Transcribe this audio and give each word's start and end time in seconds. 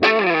De 0.00 0.33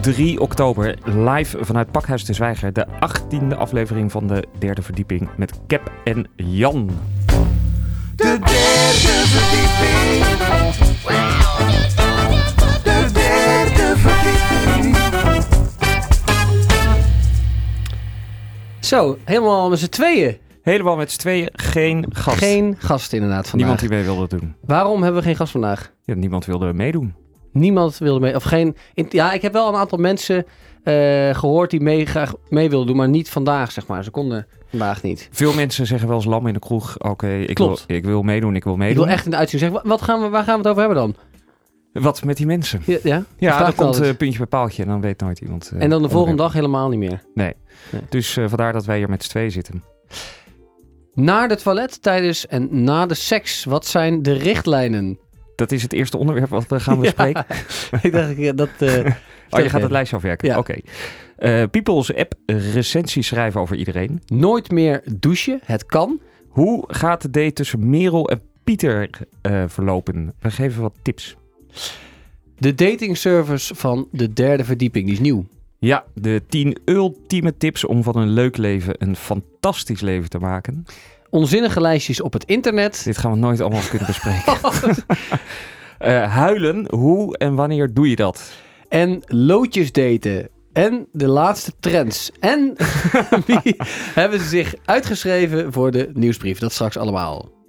3 0.00 0.40
oktober, 0.40 0.98
live 1.04 1.64
vanuit 1.64 1.90
Pakhuis 1.90 2.24
de 2.24 2.32
Zwijger. 2.32 2.72
De 2.72 2.86
18e 2.86 3.56
aflevering 3.56 4.12
van 4.12 4.26
de 4.26 4.44
derde 4.58 4.82
verdieping 4.82 5.28
met 5.36 5.60
Cap 5.66 5.92
en 6.04 6.26
Jan. 6.36 6.90
De 8.16 8.24
derde 8.24 9.22
verdieping. 9.26 10.24
De 12.82 13.10
derde 13.12 13.94
verdieping. 13.96 14.96
Zo, 18.80 19.18
helemaal 19.24 19.70
met 19.70 19.78
z'n 19.78 19.88
tweeën. 19.88 20.38
Helemaal 20.62 20.96
met 20.96 21.12
z'n 21.12 21.18
tweeën, 21.18 21.48
geen 21.52 22.06
gast. 22.08 22.38
Geen 22.38 22.74
gast 22.78 23.12
inderdaad 23.12 23.48
vandaag. 23.48 23.68
Niemand 23.68 23.80
die 23.80 23.88
mee 23.88 24.02
wilde 24.02 24.38
doen. 24.38 24.54
Waarom 24.60 25.02
hebben 25.02 25.20
we 25.20 25.26
geen 25.26 25.36
gast 25.36 25.52
vandaag? 25.52 25.92
Ja, 26.04 26.14
niemand 26.14 26.44
wilde 26.44 26.72
meedoen. 26.72 27.14
Niemand 27.52 27.98
wilde 27.98 28.20
mee. 28.20 28.34
Of 28.34 28.42
geen. 28.42 28.76
in- 28.94 29.06
ja, 29.10 29.32
ik 29.32 29.42
heb 29.42 29.52
wel 29.52 29.68
een 29.68 29.74
aantal 29.74 29.98
mensen 29.98 30.44
eh, 30.82 31.34
gehoord 31.34 31.70
die 31.70 31.80
mee, 31.80 32.06
graag 32.06 32.32
mee 32.48 32.68
wilden 32.68 32.86
doen, 32.86 32.96
maar 32.96 33.08
niet 33.08 33.30
vandaag, 33.30 33.72
zeg 33.72 33.86
maar. 33.86 34.04
Ze 34.04 34.10
konden 34.10 34.46
vandaag 34.70 35.02
niet. 35.02 35.28
Veel 35.32 35.54
mensen 35.54 35.86
zeggen 35.86 36.08
wel 36.08 36.16
eens 36.16 36.26
lam 36.26 36.46
in 36.46 36.52
de 36.52 36.58
kroeg. 36.58 36.98
Oké, 36.98 37.34
ik, 37.34 37.58
wil, 37.58 37.78
ik 37.86 38.04
wil 38.04 38.22
meedoen, 38.22 38.56
ik 38.56 38.64
wil 38.64 38.72
Ik 38.72 38.78
meedoen. 38.78 39.04
wil 39.04 39.12
echt 39.12 39.24
in 39.24 39.30
de 39.30 39.36
uitzending 39.36 39.70
zeggen, 39.72 39.88
wa- 39.88 39.96
wat 39.96 40.06
gaan 40.06 40.20
we, 40.20 40.28
waar 40.28 40.44
gaan 40.44 40.52
we 40.52 40.58
het 40.58 40.68
over 40.68 40.82
hebben 40.82 40.98
dan? 41.02 41.14
Wat 42.02 42.24
met 42.24 42.36
die 42.36 42.46
mensen? 42.46 42.82
Ja, 42.86 42.98
ja? 43.02 43.24
Ja, 43.38 43.58
dan 43.58 43.68
ik 43.68 43.76
komt 43.76 43.96
een 43.98 44.16
puntje 44.16 44.38
bij 44.38 44.46
paaltje 44.46 44.82
en 44.82 44.88
dan 44.88 45.00
weet 45.00 45.20
nooit 45.20 45.40
iemand. 45.40 45.70
eh, 45.74 45.82
en 45.82 45.90
dan 45.90 46.02
de 46.02 46.08
volgende 46.08 46.36
dag 46.42 46.52
helemaal 46.52 46.88
niet 46.88 46.98
meer. 46.98 47.22
Nee. 47.34 47.52
Nee. 47.90 48.02
Dus 48.08 48.36
eh, 48.36 48.44
vandaar 48.48 48.72
dat 48.72 48.84
wij 48.84 48.96
hier 48.98 49.08
met 49.08 49.22
z'n 49.24 49.28
tweeën 49.30 49.50
zitten. 49.50 49.84
Naar 51.14 51.48
de 51.48 51.56
toilet, 51.56 52.02
tijdens 52.02 52.46
en 52.46 52.84
na 52.84 53.06
de 53.06 53.14
seks, 53.14 53.64
wat 53.64 53.86
zijn 53.86 54.22
de 54.22 54.32
richtlijnen? 54.32 55.18
Dat 55.56 55.72
is 55.72 55.82
het 55.82 55.92
eerste 55.92 56.16
onderwerp 56.16 56.48
wat 56.48 56.66
we 56.66 56.80
gaan 56.80 57.00
bespreken. 57.06 57.44
ik 58.02 58.12
dacht, 58.12 58.38
ik, 58.38 58.56
dat... 58.56 58.68
eh, 58.78 59.06
Oh, 59.50 59.60
je 59.60 59.68
gaat 59.68 59.82
het 59.82 59.90
lijstje 59.90 60.16
afwerken? 60.16 60.48
Ja. 60.48 60.58
Oké. 60.58 60.74
Eh, 61.36 61.62
People's 61.70 62.14
app 62.14 62.34
recensies 62.46 63.26
schrijven 63.26 63.60
over 63.60 63.76
iedereen. 63.76 64.22
nooit 64.26 64.70
meer 64.70 65.02
douchen, 65.16 65.60
het 65.64 65.86
kan. 65.86 66.20
Hoe 66.48 66.84
gaat 66.86 67.22
de 67.22 67.30
date 67.30 67.52
tussen 67.52 67.90
Merel 67.90 68.28
en 68.30 68.40
Pieter 68.64 69.10
eh, 69.42 69.64
verlopen? 69.66 70.32
We 70.40 70.50
geven 70.50 70.82
wat 70.82 70.94
tips. 71.02 71.36
De 72.58 72.74
dating 72.74 73.16
service 73.16 73.74
van 73.74 74.08
de 74.12 74.32
derde 74.32 74.64
verdieping, 74.64 75.04
die 75.04 75.14
is 75.14 75.20
nieuw. 75.20 75.44
Ja, 75.78 76.04
de 76.14 76.42
10 76.48 76.78
ultieme 76.84 77.56
tips 77.56 77.84
om 77.84 78.02
van 78.02 78.16
een 78.16 78.28
leuk 78.30 78.56
leven 78.56 78.94
een 78.98 79.16
fantastisch 79.16 80.00
leven 80.00 80.30
te 80.30 80.38
maken. 80.38 80.84
Onzinnige 81.32 81.80
lijstjes 81.80 82.20
op 82.20 82.32
het 82.32 82.44
internet. 82.44 83.04
Dit 83.04 83.18
gaan 83.18 83.30
we 83.30 83.38
nooit 83.38 83.60
allemaal 83.60 83.82
kunnen 83.88 84.06
bespreken. 84.06 84.54
Eh, 85.98 86.32
huilen, 86.34 86.86
hoe 86.90 87.38
en 87.38 87.54
wanneer 87.54 87.94
doe 87.94 88.10
je 88.10 88.16
dat? 88.16 88.52
En 88.88 89.22
loodjes 89.26 89.92
daten. 89.92 90.48
En 90.72 91.06
de 91.12 91.28
laatste 91.28 91.72
trends. 91.80 92.30
En 92.40 92.76
wie 93.46 93.76
hebben 94.14 94.40
ze 94.40 94.46
zich 94.46 94.74
uitgeschreven 94.84 95.72
voor 95.72 95.90
de 95.90 96.10
nieuwsbrief? 96.12 96.58
Dat 96.58 96.72
straks 96.72 96.96
allemaal. 96.96 97.61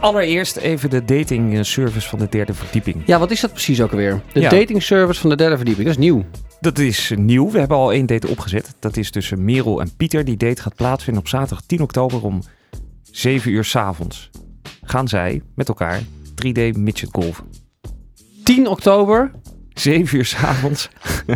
Allereerst 0.00 0.56
even 0.56 0.90
de 0.90 1.04
dating 1.04 1.54
eh, 1.56 1.62
service 1.62 2.08
van 2.08 2.18
de 2.18 2.28
derde 2.30 2.54
verdieping. 2.54 3.02
Ja, 3.06 3.18
wat 3.18 3.30
is 3.30 3.40
dat 3.40 3.50
precies 3.52 3.80
ook 3.82 3.90
alweer? 3.90 4.20
De 4.32 4.40
Ja. 4.40 4.50
dating 4.50 4.82
service 4.82 5.20
van 5.20 5.30
de 5.30 5.36
derde 5.36 5.56
verdieping. 5.56 5.86
Dat 5.86 5.96
is 5.96 6.02
nieuw. 6.02 6.24
Dat 6.60 6.78
is 6.78 7.12
nieuw. 7.16 7.50
We 7.50 7.58
hebben 7.58 7.76
al 7.76 7.92
één 7.92 8.06
date 8.06 8.28
opgezet. 8.28 8.74
Dat 8.78 8.96
is 8.96 9.10
tussen 9.10 9.44
Merel 9.44 9.80
en 9.80 9.96
Pieter. 9.96 10.24
Die 10.24 10.36
date 10.36 10.62
gaat 10.62 10.74
plaatsvinden 10.74 11.22
op 11.22 11.28
zaterdag 11.28 11.62
10 11.66 11.80
oktober 11.80 12.22
om 12.24 12.42
7 13.10 13.50
uur 13.52 13.64
's 13.64 13.76
avonds. 13.76 14.30
Gaan 14.82 15.08
zij 15.08 15.42
met 15.54 15.68
elkaar 15.68 16.00
3D 16.34 16.76
midget 16.76 17.08
golven. 17.12 17.44
10 18.44 18.66
oktober. 18.68 19.30
7 19.74 20.16
uur 20.16 20.24
's 20.24 20.34
avonds. 20.34 20.88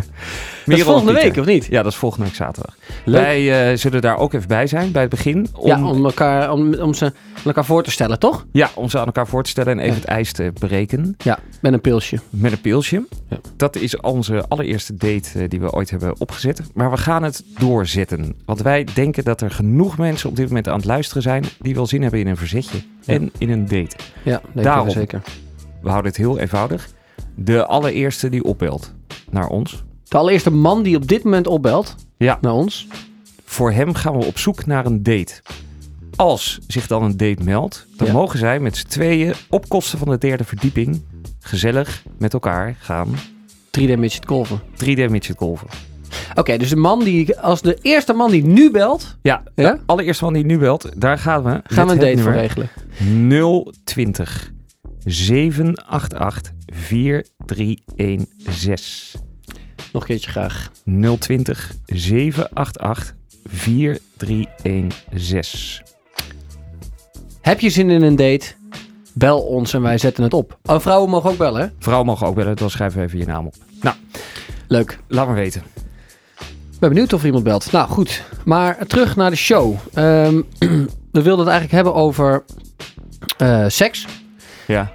Dat 0.65 0.77
is 0.77 0.83
volgende 0.83 1.13
week, 1.13 1.37
of 1.37 1.45
niet? 1.45 1.65
Ja, 1.65 1.83
dat 1.83 1.91
is 1.91 1.97
volgende 1.97 2.25
week 2.25 2.35
zaterdag. 2.35 2.75
Leuk. 3.05 3.21
Wij 3.21 3.71
eh, 3.71 3.77
zullen 3.77 4.01
daar 4.01 4.17
ook 4.17 4.33
even 4.33 4.47
bij 4.47 4.67
zijn 4.67 4.91
bij 4.91 5.01
het 5.01 5.09
begin. 5.11 5.47
Om, 5.53 5.67
Ja, 5.67 5.83
om 5.89 6.05
elkaar, 6.05 6.51
om, 6.51 6.73
om 6.73 6.93
ze 6.93 7.13
elkaar 7.45 7.65
voor 7.65 7.83
te 7.83 7.91
stellen, 7.91 8.19
toch? 8.19 8.45
ja, 8.51 8.69
om 8.75 8.89
ze 8.89 8.99
aan 8.99 9.05
elkaar 9.05 9.27
voor 9.27 9.43
te 9.43 9.49
stellen 9.49 9.71
en 9.71 9.79
even 9.79 9.93
Ja. 9.93 9.99
het 9.99 10.05
ijs 10.09 10.31
te 10.31 10.51
berekenen. 10.59 11.15
Ja, 11.17 11.39
met 11.61 11.73
een 11.73 11.81
pilsje. 11.81 12.19
Met 12.29 12.51
een 12.51 12.61
pilsje. 12.61 13.05
Ja. 13.29 13.37
Dat 13.57 13.75
is 13.75 13.99
onze 13.99 14.45
allereerste 14.47 14.95
date 14.95 15.29
eh, 15.39 15.49
die 15.49 15.59
we 15.59 15.71
ooit 15.71 15.89
hebben 15.89 16.19
opgezet. 16.19 16.61
Maar 16.73 16.91
we 16.91 16.97
gaan 16.97 17.23
het 17.23 17.43
doorzetten. 17.59 18.35
Want 18.45 18.61
wij 18.61 18.87
denken 18.93 19.23
dat 19.23 19.41
er 19.41 19.51
genoeg 19.51 19.97
mensen 19.97 20.29
op 20.29 20.35
dit 20.35 20.47
moment 20.47 20.67
aan 20.67 20.75
het 20.77 20.85
luisteren 20.85 21.21
zijn... 21.23 21.43
die 21.59 21.75
wel 21.75 21.87
zin 21.87 22.01
hebben 22.01 22.19
in 22.19 22.27
een 22.27 22.37
verzetje 22.37 22.77
Ja. 23.01 23.13
en 23.13 23.31
in 23.37 23.49
een 23.49 23.67
date. 23.67 23.95
Ja, 24.23 24.41
Daarom. 24.53 24.89
zeker. 24.89 25.21
We 25.81 25.89
houden 25.89 26.11
het 26.11 26.19
heel 26.21 26.39
eenvoudig. 26.39 26.87
De 27.35 27.65
allereerste 27.65 28.29
die 28.29 28.43
opbelt 28.43 28.93
naar 29.29 29.47
ons. 29.47 29.83
De 30.07 30.17
allereerste 30.17 30.51
man 30.51 30.83
die 30.83 30.95
op 30.95 31.07
dit 31.07 31.23
moment 31.23 31.47
opbelt 31.47 31.95
Ja. 32.17 32.37
naar 32.41 32.53
ons. 32.53 32.87
Voor 33.45 33.71
hem 33.71 33.93
gaan 33.93 34.17
we 34.19 34.25
op 34.25 34.37
zoek 34.37 34.65
naar 34.65 34.85
een 34.85 35.03
date. 35.03 35.41
Als 36.15 36.59
zich 36.67 36.87
dan 36.87 37.03
een 37.03 37.17
date 37.17 37.43
meldt, 37.43 37.85
dan 37.97 38.07
Ja. 38.07 38.13
mogen 38.13 38.39
zij 38.39 38.59
met 38.59 38.77
z'n 38.77 38.87
tweeën 38.87 39.33
op 39.49 39.69
kosten 39.69 39.97
van 39.99 40.09
de 40.09 40.17
derde 40.17 40.43
verdieping 40.43 41.01
gezellig 41.39 42.03
met 42.17 42.33
elkaar 42.33 42.75
gaan 42.79 43.07
3D 43.79 43.97
midget 43.97 44.25
golven. 44.25 44.59
3D 44.73 45.09
midget 45.09 45.37
golven. 45.37 45.67
Oké, 46.35 46.57
dus 46.57 46.69
de 46.69 46.75
man 46.75 47.03
die, 47.03 47.39
als 47.39 47.61
de 47.61 47.77
eerste 47.81 48.13
man 48.13 48.31
die 48.31 48.45
nu 48.45 48.71
belt, 48.71 49.17
Ja, 49.21 49.43
Ja? 49.55 49.71
de 49.73 49.79
allereerste 49.85 50.23
man 50.23 50.33
die 50.33 50.45
nu 50.45 50.57
belt, 50.57 50.89
daar 50.95 51.17
gaan 51.17 51.43
we. 51.43 51.61
gaan 51.63 51.87
we 51.87 51.93
een 51.93 51.99
date 51.99 52.21
voor 52.21 52.31
regelen. 52.31 52.69
020 53.83 54.51
788 55.05 56.51
4316. 56.65 59.19
Nog 59.93 60.01
een 60.01 60.07
keertje 60.07 60.31
graag. 60.31 60.71
020 61.19 61.73
788 61.85 63.15
4316. 63.45 65.83
Heb 67.41 67.59
je 67.59 67.69
zin 67.69 67.89
in 67.89 68.01
een 68.01 68.15
date? 68.15 68.45
Bel 69.13 69.41
ons 69.41 69.73
en 69.73 69.81
wij 69.81 69.97
zetten 69.97 70.23
het 70.23 70.33
op. 70.33 70.57
Oh, 70.63 70.79
vrouwen 70.79 71.09
mogen 71.09 71.29
ook 71.29 71.37
bellen, 71.37 71.61
hè? 71.61 71.67
Vrouwen 71.79 72.07
mogen 72.07 72.27
ook 72.27 72.35
bellen, 72.35 72.55
dan 72.55 72.69
schrijven 72.69 72.99
we 72.99 73.05
even 73.05 73.19
je 73.19 73.25
naam 73.25 73.45
op. 73.45 73.55
Nou, 73.81 73.95
Leuk. 74.67 74.99
laat 75.07 75.25
maar 75.25 75.35
weten. 75.35 75.63
Ik 76.71 76.79
ben 76.79 76.89
benieuwd 76.89 77.13
of 77.13 77.25
iemand 77.25 77.43
belt. 77.43 77.71
Nou, 77.71 77.89
goed. 77.89 78.23
Maar 78.45 78.85
terug 78.87 79.15
naar 79.15 79.29
de 79.29 79.35
show. 79.35 79.75
Ehm, 79.93 80.41
we 81.11 81.21
wilden 81.21 81.45
het 81.45 81.47
eigenlijk 81.47 81.71
hebben 81.71 81.93
over 81.93 82.43
eh, 83.37 83.65
seks. 83.67 84.05
Ja, 84.67 84.91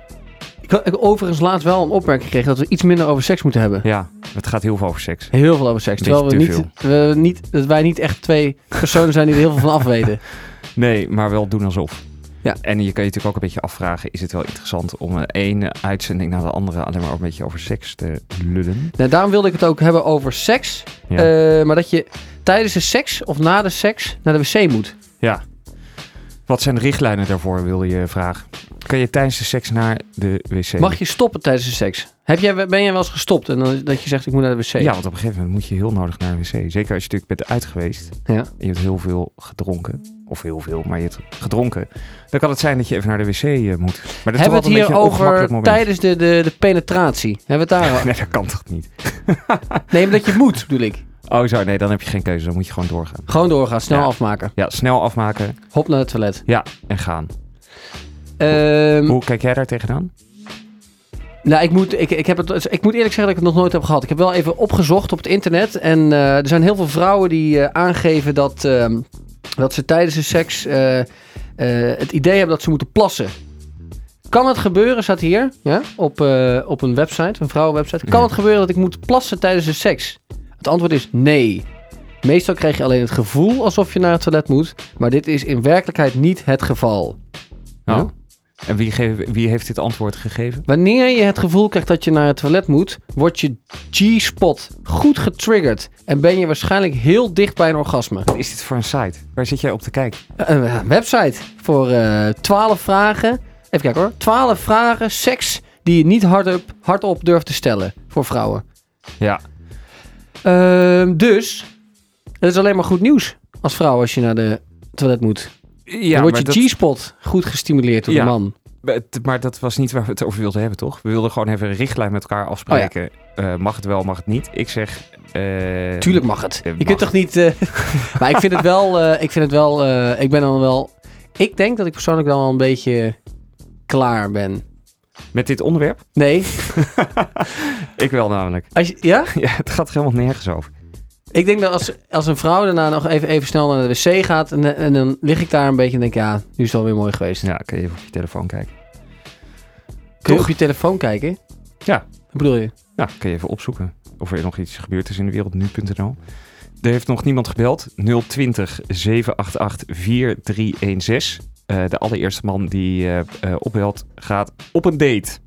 Ik 0.61 0.71
had 0.71 1.01
overigens 1.01 1.41
laatst 1.41 1.65
wel 1.65 1.83
een 1.83 1.91
opmerking 1.91 2.25
gekregen 2.25 2.49
dat 2.49 2.59
we 2.59 2.67
iets 2.69 2.83
minder 2.83 3.07
over 3.07 3.23
seks 3.23 3.43
moeten 3.43 3.61
hebben. 3.61 3.81
ja, 3.85 4.09
het 4.35 4.47
gaat 4.47 4.63
heel 4.63 4.77
veel 4.77 4.87
over 4.87 5.01
seks. 5.01 5.29
Heel 5.31 5.57
veel 5.57 5.69
over 5.69 5.81
seks. 5.81 6.03
Terwijl 6.03 6.29
we 6.29 6.37
niet, 6.37 6.61
we 6.81 7.13
niet, 7.17 7.53
dat 7.53 7.65
wij 7.67 7.83
niet 7.83 7.99
echt 7.99 8.23
twee 8.23 8.57
personen 8.69 9.13
zijn 9.13 9.27
die 9.27 9.35
er 9.35 9.41
heel 9.41 9.51
veel 9.51 9.61
van 9.61 9.73
af 9.73 9.83
weten. 9.85 10.21
Nee, 10.75 11.09
maar 11.09 11.31
wel 11.31 11.49
doen 11.49 11.65
alsof. 11.65 12.03
Ja. 12.43 12.57
En 12.61 12.83
je 12.83 12.93
kan 12.93 13.05
je 13.05 13.11
natuurlijk 13.11 13.27
ook 13.27 13.35
een 13.35 13.41
beetje 13.41 13.61
afvragen: 13.61 14.11
is 14.13 14.21
het 14.21 14.33
wel 14.33 14.45
interessant 14.45 14.97
om 14.97 15.17
een 15.17 15.31
ene 15.31 15.73
uitzending 15.81 16.31
na 16.31 16.41
de 16.41 16.51
andere 16.51 16.83
alleen 16.83 17.01
maar 17.01 17.13
een 17.13 17.19
beetje 17.19 17.45
over 17.45 17.59
seks 17.59 17.95
te 17.95 18.21
lullen? 18.45 18.91
Nou, 18.97 19.11
daarom 19.11 19.31
wilde 19.31 19.47
ik 19.49 19.53
het 19.53 19.65
ook 19.65 19.81
hebben 19.81 20.05
over 20.05 20.33
seks. 20.33 20.83
Ja. 21.09 21.17
Eh, 21.59 21.65
maar 21.65 21.77
dat 21.77 21.91
je 21.91 22.07
tijdens 22.43 22.73
de 22.73 22.81
seks 22.81 23.25
of 23.25 23.39
na 23.39 23.63
de 23.63 23.69
seks 23.69 24.19
naar 24.23 24.35
de 24.39 24.41
wc 24.43 24.71
moet. 24.71 24.97
ja. 25.19 25.43
Wat 26.51 26.63
zijn 26.63 26.75
de 26.75 26.81
richtlijnen 26.81 27.27
daarvoor, 27.27 27.65
wil 27.65 27.83
je 27.83 28.07
vragen? 28.07 28.47
Kan 28.87 28.99
je 28.99 29.11
tijdens 29.11 29.39
de 29.39 29.45
seks 29.45 29.71
naar 29.71 30.01
de 30.15 30.45
wc? 30.49 30.79
Mag 30.79 30.95
je 30.99 31.05
stoppen 31.05 31.41
tijdens 31.41 31.65
de 31.65 31.71
seks? 31.71 32.07
Heb 32.23 32.39
jij, 32.39 32.55
ben 32.55 32.83
jij 32.83 32.93
wel 32.93 33.01
eens 33.01 33.11
gestopt 33.11 33.49
en 33.49 33.59
dan, 33.59 33.81
dat 33.85 34.03
je 34.03 34.09
zegt 34.09 34.27
ik 34.27 34.33
moet 34.33 34.43
naar 34.43 34.57
de 34.57 34.63
wc? 34.63 34.81
Ja, 34.81 34.93
want 34.93 35.07
op 35.07 35.13
een 35.13 35.19
gegeven 35.19 35.37
moment 35.37 35.55
moet 35.55 35.67
je 35.67 35.75
heel 35.75 35.93
nodig 35.93 36.19
naar 36.19 36.31
de 36.31 36.39
wc. 36.39 36.45
Zeker 36.47 36.95
als 36.95 37.05
je 37.05 37.09
natuurlijk 37.11 37.27
bent 37.27 37.47
uit 37.47 37.65
geweest 37.65 38.09
Ja. 38.25 38.35
en 38.35 38.47
je 38.59 38.67
hebt 38.67 38.79
heel 38.79 38.99
veel 38.99 39.33
gedronken. 39.37 40.01
Of 40.27 40.43
heel 40.43 40.61
veel, 40.61 40.83
maar 40.87 40.99
je 40.99 41.05
hebt 41.05 41.19
gedronken. 41.31 41.89
Dan 42.31 42.41
kan 42.41 42.51
het 42.51 42.59
zijn 42.59 42.77
dat 42.77 42.89
je 42.89 42.97
even 42.97 43.09
naar 43.09 43.19
de 43.19 43.25
wc 43.25 43.43
eh, 43.43 43.77
moet. 43.77 43.79
Maar 43.79 44.23
dat 44.25 44.35
is 44.35 44.41
Hebben 44.41 44.63
we 44.63 44.69
het 44.69 44.89
hier 44.89 44.97
over 44.97 45.63
tijdens 45.63 45.99
de, 45.99 46.17
de, 46.17 46.41
de 46.45 46.53
penetratie? 46.59 47.39
Hebben 47.47 47.69
we 47.69 47.75
het 47.75 47.83
daar? 47.85 48.05
Nee, 48.05 48.15
dat 48.15 48.29
kan 48.29 48.47
toch 48.47 48.63
niet? 48.69 48.89
Nee, 49.91 50.07
maar 50.07 50.19
dat 50.19 50.27
je 50.27 50.33
moet, 50.33 50.65
bedoel 50.69 50.87
ik. 50.87 51.05
Oh 51.33 51.47
zo, 51.47 51.65
nee, 51.65 51.79
dan 51.79 51.91
heb 51.91 52.03
je 52.03 52.11
geen 52.11 52.23
keuze. 52.23 52.45
Dan 52.45 52.55
moet 52.55 52.67
je 52.67 52.73
gewoon 52.73 52.89
doorgaan. 52.89 53.21
Gewoon 53.25 53.49
doorgaan, 53.49 53.81
snel 53.81 53.99
Ja. 53.99 54.05
afmaken. 54.05 54.53
Ja, 54.55 54.71
snel 54.71 55.03
afmaken. 55.03 55.57
Hop 55.71 55.89
naar 55.89 55.99
het 55.99 56.09
toilet. 56.09 56.43
Ja, 56.47 56.65
en 56.87 56.99
gaan. 56.99 57.27
Ehm, 58.37 59.07
Hoe 59.07 59.25
kijk 59.25 59.43
jij 59.43 59.55
daar 59.55 59.67
tegenaan? 59.67 60.13
nou, 61.43 61.63
ik 61.63 61.71
moet, 61.71 62.01
ik, 62.01 62.11
ik, 62.11 62.27
heb 62.27 62.37
het, 62.37 62.73
ik 62.73 62.83
moet 62.83 62.95
eerlijk 62.95 63.13
zeggen 63.15 63.23
dat 63.23 63.31
ik 63.31 63.37
het 63.37 63.45
nog 63.45 63.55
nooit 63.55 63.73
heb 63.73 63.83
gehad. 63.83 64.03
Ik 64.03 64.09
heb 64.09 64.19
wel 64.19 64.33
even 64.33 64.57
opgezocht 64.57 65.13
op 65.13 65.19
het 65.19 65.27
internet. 65.27 65.75
En 65.79 66.13
eh, 66.13 66.37
er 66.37 66.49
zijn 66.49 66.63
heel 66.63 66.77
veel 66.77 66.89
vrouwen 66.89 67.29
die 67.29 67.61
eh, 67.61 67.69
aangeven 67.83 68.35
dat, 68.35 68.65
ehm, 68.65 69.01
dat 69.57 69.75
ze 69.75 69.85
tijdens 69.85 70.15
de 70.15 70.23
seks 70.23 70.67
eh, 70.67 71.01
het 71.99 72.13
idee 72.13 72.33
hebben 72.37 72.55
dat 72.55 72.63
ze 72.63 72.69
moeten 72.69 72.91
plassen. 72.93 73.29
Kan 74.29 74.47
het 74.47 74.59
gebeuren, 74.59 75.03
staat 75.03 75.21
hier, 75.21 75.53
ja, 75.63 75.81
op, 75.97 76.21
op 76.67 76.83
een 76.83 76.95
website, 76.95 77.43
een 77.43 77.49
vrouwenwebsite. 77.49 78.07
Kan 78.07 78.23
het 78.23 78.33
gebeuren 78.33 78.61
dat 78.61 78.71
ik 78.71 78.77
moet 78.77 79.01
plassen 79.01 79.39
tijdens 79.41 79.65
de 79.67 79.73
seks? 79.73 80.19
Het 80.61 80.69
antwoord 80.69 80.93
is 80.93 81.09
nee. 81.13 81.65
Meestal 82.27 82.55
krijg 82.55 82.77
je 82.77 82.85
alleen 82.85 83.01
het 83.01 83.11
gevoel 83.11 83.65
alsof 83.65 83.93
je 83.93 83.99
naar 83.99 84.13
het 84.13 84.23
toilet 84.23 84.49
moet. 84.49 84.75
Maar 84.99 85.11
dit 85.11 85.27
is 85.27 85.45
in 85.45 85.63
werkelijkheid 85.63 86.15
niet 86.15 86.45
het 86.45 86.63
geval. 86.63 87.19
Ja. 87.85 88.07
En 88.67 88.77
wie, 88.77 88.91
geef- 88.91 89.31
wie 89.33 89.49
heeft 89.49 89.67
dit 89.67 89.79
antwoord 89.79 90.17
gegeven? 90.17 90.63
Wanneer 90.65 91.09
je 91.09 91.23
het 91.23 91.39
gevoel 91.39 91.69
krijgt 91.69 91.89
dat 91.89 92.05
je 92.05 92.11
naar 92.11 92.27
het 92.27 92.37
toilet 92.37 92.67
moet, 92.67 92.99
wordt 93.15 93.41
je 93.41 93.57
G-spot 93.91 94.71
goed 94.83 95.19
getriggerd. 95.19 95.89
En 96.05 96.21
ben 96.21 96.39
je 96.39 96.47
waarschijnlijk 96.47 96.95
heel 96.95 97.35
dicht 97.35 97.57
bij 97.57 97.69
een 97.69 97.77
orgasme. 97.77 98.23
Wat 98.25 98.37
is 98.37 98.51
dit 98.51 98.63
voor 98.63 98.77
een 98.77 98.85
site? 98.85 99.19
Waar 99.35 99.47
zit 99.47 99.61
jij 99.61 99.71
op 99.71 99.83
te 99.83 99.91
kijken? 99.91 100.21
Een 100.37 100.65
eh, 100.65 100.81
website 100.81 101.35
voor 101.63 101.91
eh 101.91 102.29
12 102.29 102.81
vragen. 102.81 103.31
Even 103.63 103.81
kijken 103.81 104.01
hoor. 104.01 104.13
12 104.17 104.59
vragen, 104.61 105.11
seks, 105.11 105.61
die 105.83 105.99
je 105.99 106.07
niet 106.07 106.23
hardop, 106.23 106.63
hardop 106.81 107.25
durft 107.25 107.47
te 107.47 107.53
stellen 107.53 107.93
voor 108.09 108.25
vrouwen. 108.25 108.65
Ja. 109.19 109.41
Ehm, 110.43 111.17
dus, 111.17 111.65
het 112.39 112.51
is 112.51 112.57
alleen 112.57 112.75
maar 112.75 112.85
goed 112.85 113.01
nieuws 113.01 113.37
als 113.61 113.75
vrouw 113.75 114.01
als 114.01 114.15
je 114.15 114.21
naar 114.21 114.35
de 114.35 114.61
toilet 114.95 115.21
moet. 115.21 115.51
Ja, 115.85 116.13
Dan 116.13 116.23
wordt 116.23 116.39
je 116.39 116.45
dat, 116.45 116.55
G-spot 116.57 117.15
goed 117.23 117.45
gestimuleerd 117.45 118.05
door 118.05 118.15
Ja. 118.15 118.25
de 118.25 118.31
man. 118.31 118.55
maar 119.23 119.41
dat 119.41 119.59
was 119.61 119.77
niet 119.77 119.93
waar 119.93 120.05
we 120.05 120.11
het 120.11 120.25
over 120.25 120.41
wilden 120.41 120.61
hebben, 120.61 120.79
toch? 120.79 121.03
We 121.03 121.11
wilden 121.11 121.31
gewoon 121.31 121.49
even 121.49 121.69
een 121.69 121.75
richtlijn 121.75 122.13
met 122.13 122.23
elkaar 122.23 122.47
afspreken. 122.47 123.11
Eh, 123.35 123.57
mag 123.57 123.77
het 123.77 123.85
wel, 123.85 124.03
mag 124.03 124.17
het 124.17 124.27
niet? 124.27 124.49
Ik 124.53 124.69
zeg... 124.69 125.03
eh, 125.33 125.99
Tuurlijk 125.99 126.25
mag 126.27 126.43
het. 126.43 126.61
eh, 126.65 126.73
Je 126.79 126.85
kunt 126.85 126.99
toch 126.99 127.13
niet... 127.13 127.35
maar 128.21 128.31
ik 128.31 128.37
vind 128.37 128.53
het 128.53 128.63
wel... 128.63 129.13
ik 129.13 129.31
vind 129.31 129.45
het 129.45 129.51
wel... 129.51 129.87
ik 130.21 130.31
ben 130.31 130.41
dan 130.41 130.61
wel... 130.61 130.91
Ik 131.37 131.57
denk 131.57 131.77
dat 131.77 131.87
ik 131.87 131.93
persoonlijk 131.93 132.29
dan 132.29 132.39
wel 132.39 132.49
een 132.51 132.57
beetje 132.57 133.15
klaar 133.87 134.31
ben. 134.31 134.63
Met 135.33 135.47
dit 135.47 135.61
onderwerp? 135.61 136.01
Nee. 136.13 136.45
Ik 137.97 138.11
wel 138.11 138.29
namelijk. 138.29 138.67
Als 138.73 138.89
je, 138.89 138.97
ja? 139.01 139.25
Ja, 139.41 139.49
het 139.49 139.71
gaat 139.71 139.89
er 139.89 139.95
helemaal 139.95 140.25
nergens 140.25 140.49
over. 140.49 140.73
Ik 141.31 141.45
denk 141.47 141.61
dat 141.61 141.73
als, 141.73 141.93
als 142.09 142.27
een 142.27 142.37
vrouw 142.37 142.65
daarna 142.65 142.89
nog 142.89 143.07
even, 143.07 143.29
even 143.29 143.49
snel 143.49 143.69
naar 143.69 143.89
de 143.89 143.95
wc 144.03 144.25
gaat... 144.25 144.53
En, 144.53 144.77
en 144.77 144.93
dan 144.93 145.17
lig 145.21 145.41
ik 145.41 145.51
daar 145.51 145.69
een 145.69 145.77
beetje 145.77 145.95
en 145.95 146.01
denk 146.01 146.15
ja, 146.15 146.43
nu 146.57 146.65
is 146.65 146.73
het 146.73 146.81
alweer 146.81 146.95
mooi 146.95 147.13
geweest. 147.13 147.43
Ja, 147.43 147.57
kan 147.57 147.79
je 147.79 147.85
even 147.85 147.97
op 147.97 148.05
je 148.05 148.11
telefoon 148.11 148.47
kijken. 148.47 148.73
Kun 150.23 150.35
je 150.35 150.41
op 150.41 150.49
je 150.49 150.55
telefoon 150.55 150.99
kijken? 150.99 151.39
Ja. 151.79 152.07
Wat 152.11 152.33
bedoel 152.33 152.57
je? 152.57 152.71
Ja, 152.97 153.09
kan 153.19 153.31
je 153.31 153.37
even 153.37 153.49
opzoeken 153.49 153.95
of 154.21 154.33
er 154.33 154.43
nog 154.43 154.57
iets 154.57 154.77
gebeurd 154.77 155.09
is 155.09 155.19
in 155.19 155.27
de 155.27 155.33
wereld 155.33 155.55
nu.nl. 155.55 156.17
Er 156.81 156.91
heeft 156.91 157.07
nog 157.07 157.25
niemand 157.25 157.49
gebeld. 157.49 157.87
020 158.27 158.81
788 158.87 159.97
4316. 159.97 161.45
Eh, 161.71 161.85
de 161.89 161.99
allereerste 161.99 162.47
man 162.47 162.67
die 162.67 163.07
eh, 163.07 163.19
eh, 163.19 163.55
opbelt 163.59 164.05
gaat 164.15 164.53
op 164.73 164.85
een 164.85 164.97
date. 164.97 165.39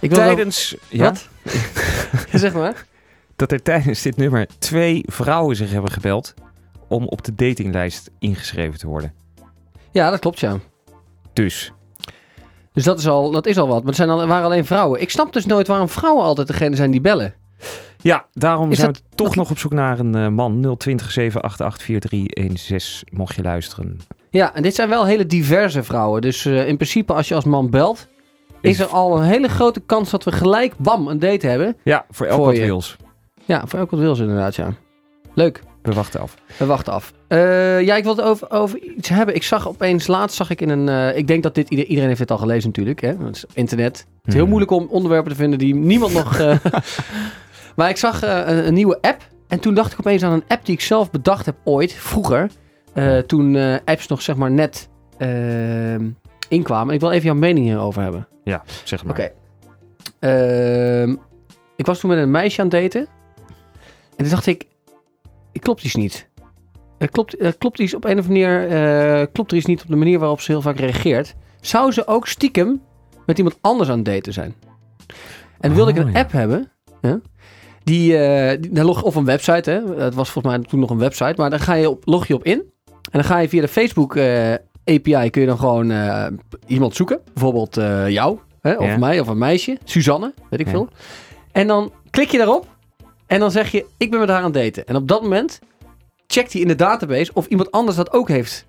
Ik 0.00 0.10
wil 0.10 0.18
wel- 0.18 0.34
Tijdens, 0.34 0.76
ja, 0.88 1.04
Wat? 1.04 1.28
Zeg 2.32 2.52
maar. 2.52 2.86
dat 3.36 3.52
er 3.52 3.62
tijdens 3.62 4.02
dit 4.02 4.16
nummer 4.16 4.46
twee 4.58 5.02
vrouwen 5.06 5.56
zich 5.56 5.70
hebben 5.70 5.90
gebeld 5.90 6.34
om 6.88 7.06
op 7.06 7.24
de 7.24 7.34
datinglijst 7.34 8.10
ingeschreven 8.18 8.78
te 8.78 8.86
worden. 8.86 9.12
Ja, 9.90 10.10
dat 10.10 10.20
klopt, 10.20 10.40
ja. 10.40 10.58
Dus, 11.32 11.72
Dus 12.72 12.84
dat 12.84 12.98
is 12.98 13.06
al, 13.08 13.30
dat 13.30 13.46
is 13.46 13.58
al 13.58 13.66
wat. 13.68 13.78
Maar 13.78 13.86
het 13.86 13.96
zijn 13.96 14.10
al, 14.10 14.26
waren 14.26 14.44
alleen 14.44 14.64
vrouwen. 14.66 15.00
Ik 15.00 15.10
snap 15.10 15.32
dus 15.32 15.46
nooit 15.46 15.66
waarom 15.66 15.88
vrouwen 15.88 16.24
altijd 16.24 16.46
degene 16.46 16.76
zijn 16.76 16.90
die 16.90 17.00
bellen. 17.00 17.34
ja, 18.00 18.26
daarom 18.32 18.70
Is 18.70 18.78
zijn 18.78 18.92
dat 18.92 19.02
we 19.10 19.16
toch 19.16 19.26
nog- 19.26 19.36
nog 19.36 19.50
op 19.50 19.58
zoek 19.58 19.72
naar 19.72 19.98
een 19.98 20.14
eh, 20.14 20.28
man. 20.28 20.76
020 20.78 21.10
788 21.10 21.82
4316, 21.84 23.08
mocht 23.12 23.34
je 23.34 23.42
luisteren. 23.42 24.00
Ja, 24.30 24.54
en 24.54 24.62
dit 24.62 24.74
zijn 24.74 24.88
wel 24.88 25.06
hele 25.06 25.26
diverse 25.26 25.82
vrouwen. 25.82 26.20
Dus 26.20 26.44
eh, 26.44 26.68
in 26.68 26.76
principe, 26.76 27.12
als 27.12 27.28
je 27.28 27.34
als 27.34 27.44
man 27.44 27.70
belt, 27.70 28.08
is 28.60 28.80
er 28.80 28.86
al 28.86 29.16
een 29.18 29.24
hele 29.24 29.48
grote 29.48 29.80
kans 29.80 30.10
dat 30.10 30.24
we 30.24 30.32
gelijk, 30.32 30.74
bam, 30.78 31.08
een 31.08 31.18
date 31.18 31.46
hebben. 31.46 31.76
Ja, 31.82 32.04
voor 32.10 32.26
elk 32.26 32.36
Voor 32.36 32.46
wat 32.46 32.56
je. 32.56 32.62
wils. 32.62 32.96
Ja, 33.44 33.62
voor 33.66 33.78
elk 33.78 33.90
wat 33.90 34.00
wil 34.00 34.14
ze 34.14 34.22
inderdaad, 34.22 34.54
ja. 34.56 34.72
Leuk. 35.34 35.62
We 35.82 35.92
wachten 35.92 36.20
af. 36.20 36.34
We 36.56 36.66
wachten 36.66 36.92
af. 36.92 37.12
Eh, 37.28 37.80
ja, 37.82 37.96
ik 37.96 38.04
wilde 38.04 38.22
over, 38.22 38.50
over 38.50 38.78
iets 38.96 39.08
hebben. 39.08 39.34
Ik 39.34 39.42
zag 39.42 39.68
opeens, 39.68 40.06
laatst 40.06 40.36
zag 40.36 40.50
ik 40.50 40.60
in 40.60 40.68
een... 40.68 40.88
eh, 40.88 41.16
ik 41.16 41.26
denk 41.26 41.42
dat 41.42 41.54
dit, 41.54 41.68
ieder- 41.70 41.84
iedereen 41.86 42.08
heeft 42.08 42.20
dit 42.20 42.30
al 42.30 42.38
gelezen 42.38 42.68
natuurlijk. 42.68 43.00
Hè? 43.00 43.08
Het 43.24 43.36
is 43.36 43.44
internet. 43.54 43.98
Het 43.98 44.06
is 44.26 44.32
heel 44.32 44.40
Hmm. 44.42 44.50
moeilijk 44.50 44.70
om 44.72 44.86
onderwerpen 44.90 45.30
te 45.30 45.36
vinden 45.36 45.58
die 45.58 45.74
niemand 45.74 46.12
nog... 46.12 46.38
eh, 46.38 46.56
maar 47.76 47.88
ik 47.88 47.96
zag 47.96 48.22
een, 48.22 48.66
een 48.66 48.74
nieuwe 48.74 48.98
app. 49.00 49.28
En 49.48 49.60
toen 49.60 49.74
dacht 49.74 49.92
ik 49.92 49.98
opeens 49.98 50.22
aan 50.22 50.32
een 50.32 50.44
app 50.48 50.64
die 50.64 50.74
ik 50.74 50.80
zelf 50.80 51.10
bedacht 51.10 51.46
heb 51.46 51.56
ooit, 51.64 51.92
vroeger. 51.92 52.50
toen 53.26 53.56
apps 53.84 54.06
nog 54.06 54.22
zeg 54.22 54.36
maar 54.36 54.50
net 54.50 54.88
eh, 55.18 55.28
inkwamen. 56.50 56.88
En 56.88 56.94
ik 56.94 57.00
wil 57.00 57.10
even 57.10 57.24
jouw 57.24 57.34
mening 57.34 57.66
hierover 57.66 58.02
hebben. 58.02 58.28
Ja, 58.44 58.62
zeg 58.84 59.04
maar. 59.04 59.12
Oké. 59.12 59.30
Ehm, 60.18 61.16
ik 61.76 61.86
was 61.86 62.00
toen 62.00 62.10
met 62.10 62.18
een 62.18 62.30
meisje 62.30 62.60
aan 62.60 62.68
het 62.68 62.82
daten. 62.82 63.00
En 64.16 64.16
toen 64.16 64.28
dacht 64.28 64.46
ik, 64.46 64.66
ik 65.52 65.60
klopt 65.60 65.84
iets 65.84 65.94
niet. 65.94 66.28
Er 66.98 67.10
klopt, 67.10 67.42
er 67.42 67.58
klopt 67.58 67.78
iets 67.78 67.94
op 67.94 68.04
een 68.04 68.18
of 68.18 68.28
andere 68.28 68.48
manier, 68.48 68.68
eh, 68.68 69.26
klopt 69.32 69.50
er 69.50 69.56
iets 69.56 69.66
niet 69.66 69.82
op 69.82 69.88
de 69.88 69.96
manier 69.96 70.18
waarop 70.18 70.40
ze 70.40 70.50
heel 70.52 70.62
vaak 70.62 70.78
reageert. 70.78 71.34
Zou 71.60 71.92
ze 71.92 72.06
ook 72.06 72.26
stiekem 72.26 72.82
met 73.26 73.38
iemand 73.38 73.58
anders 73.60 73.90
aan 73.90 73.96
het 73.96 74.04
daten 74.04 74.32
zijn? 74.32 74.54
En 75.60 75.68
dan 75.68 75.74
wilde 75.74 75.90
ik 75.90 75.98
Oh, 75.98 76.04
een 76.04 76.12
ja. 76.12 76.18
app 76.18 76.32
hebben, 76.32 76.72
die, 77.84 78.16
eh 78.16 78.58
die 78.60 78.84
log, 78.84 79.02
of 79.02 79.14
een 79.14 79.24
website, 79.24 79.70
hè. 79.70 80.02
Het 80.04 80.14
was 80.14 80.30
volgens 80.30 80.54
mij 80.54 80.64
toen 80.64 80.80
nog 80.80 80.90
een 80.90 80.98
website, 80.98 81.34
maar 81.36 81.50
daar 81.50 81.60
ga 81.60 81.74
je 81.74 81.90
op, 81.90 82.02
log 82.04 82.26
je 82.26 82.34
op 82.34 82.44
in. 82.44 82.58
En 82.86 83.18
dan 83.18 83.24
ga 83.24 83.38
je 83.38 83.48
via 83.48 83.60
de 83.60 83.68
Facebook 83.68 84.16
eh, 84.16 84.54
API 84.84 85.30
kun 85.30 85.40
je 85.40 85.46
dan 85.46 85.58
gewoon 85.58 85.90
eh, 85.90 86.26
iemand 86.66 86.94
zoeken. 86.96 87.20
Bijvoorbeeld 87.32 87.76
eh, 87.76 88.08
jou, 88.08 88.38
hè, 88.60 88.74
of 88.74 88.86
Ja. 88.86 88.96
mij, 88.98 89.20
of 89.20 89.26
een 89.28 89.38
meisje. 89.38 89.78
Suzanne, 89.84 90.34
weet 90.50 90.60
ik 90.60 90.66
Ja. 90.66 90.72
veel. 90.72 90.88
En 91.52 91.66
dan 91.66 91.92
klik 92.10 92.30
je 92.30 92.38
daarop. 92.38 92.66
En 93.26 93.40
dan 93.40 93.50
zeg 93.50 93.70
je, 93.70 93.86
ik 93.96 94.10
ben 94.10 94.20
met 94.20 94.28
haar 94.28 94.38
aan 94.38 94.44
het 94.44 94.54
daten. 94.54 94.86
En 94.86 94.96
op 94.96 95.08
dat 95.08 95.22
moment 95.22 95.58
checkt 96.26 96.52
hij 96.52 96.62
in 96.62 96.68
de 96.68 96.74
database 96.74 97.30
of 97.34 97.46
iemand 97.46 97.70
anders 97.70 97.96
dat 97.96 98.12
ook 98.12 98.28
heeft 98.28 98.66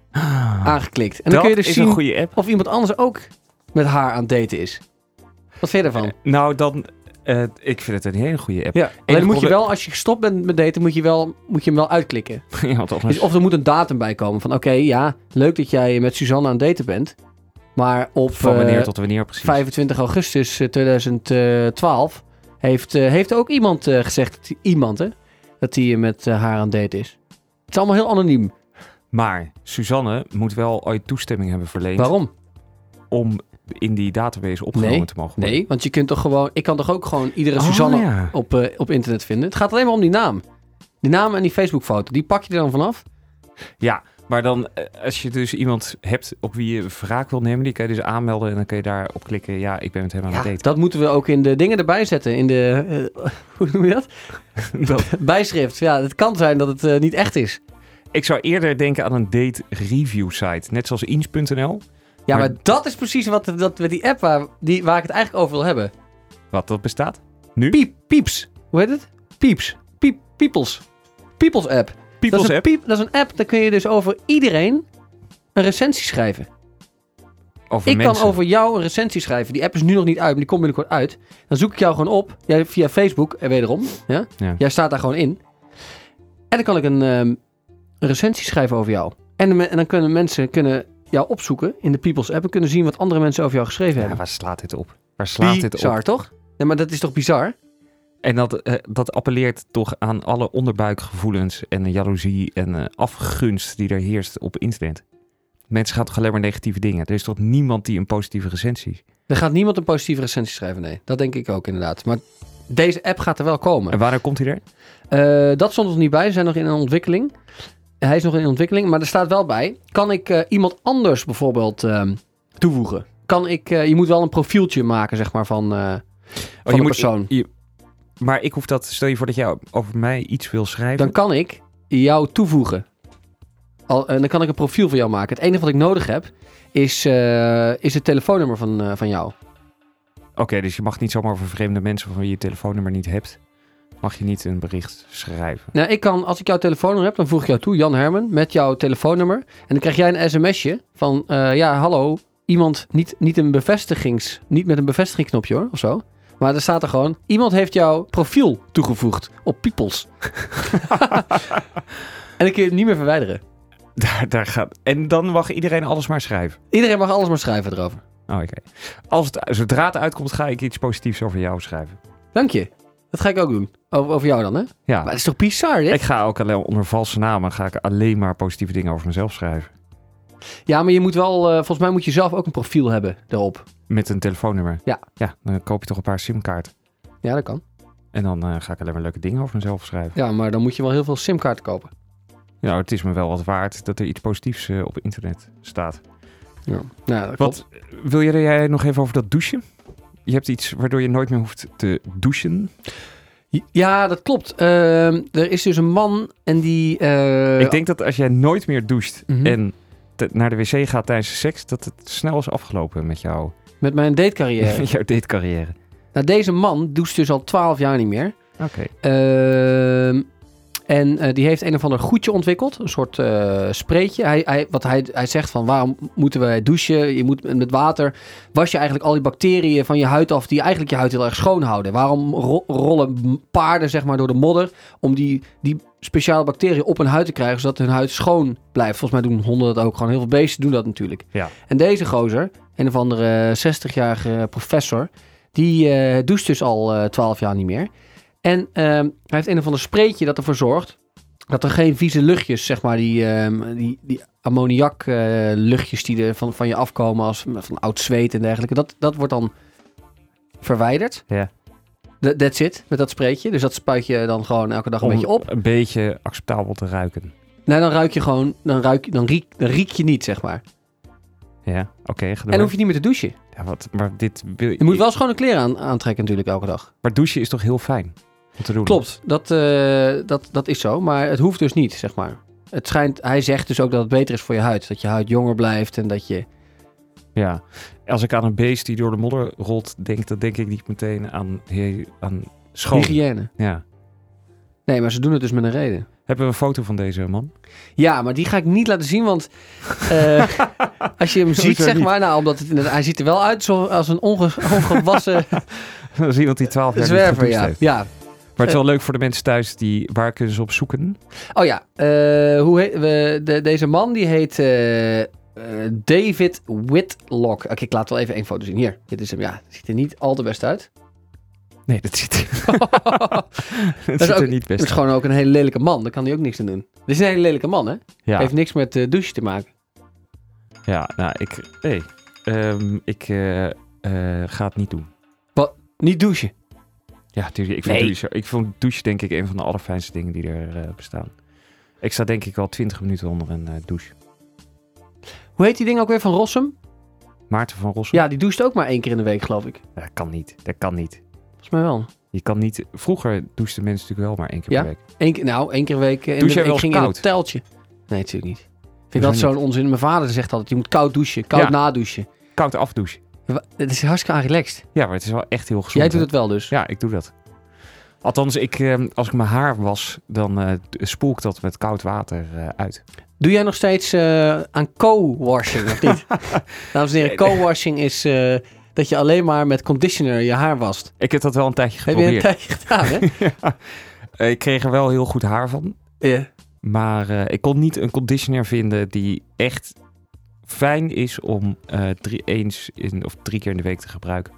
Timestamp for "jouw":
146.47-146.57, 148.53-148.75, 157.73-158.03, 214.91-215.03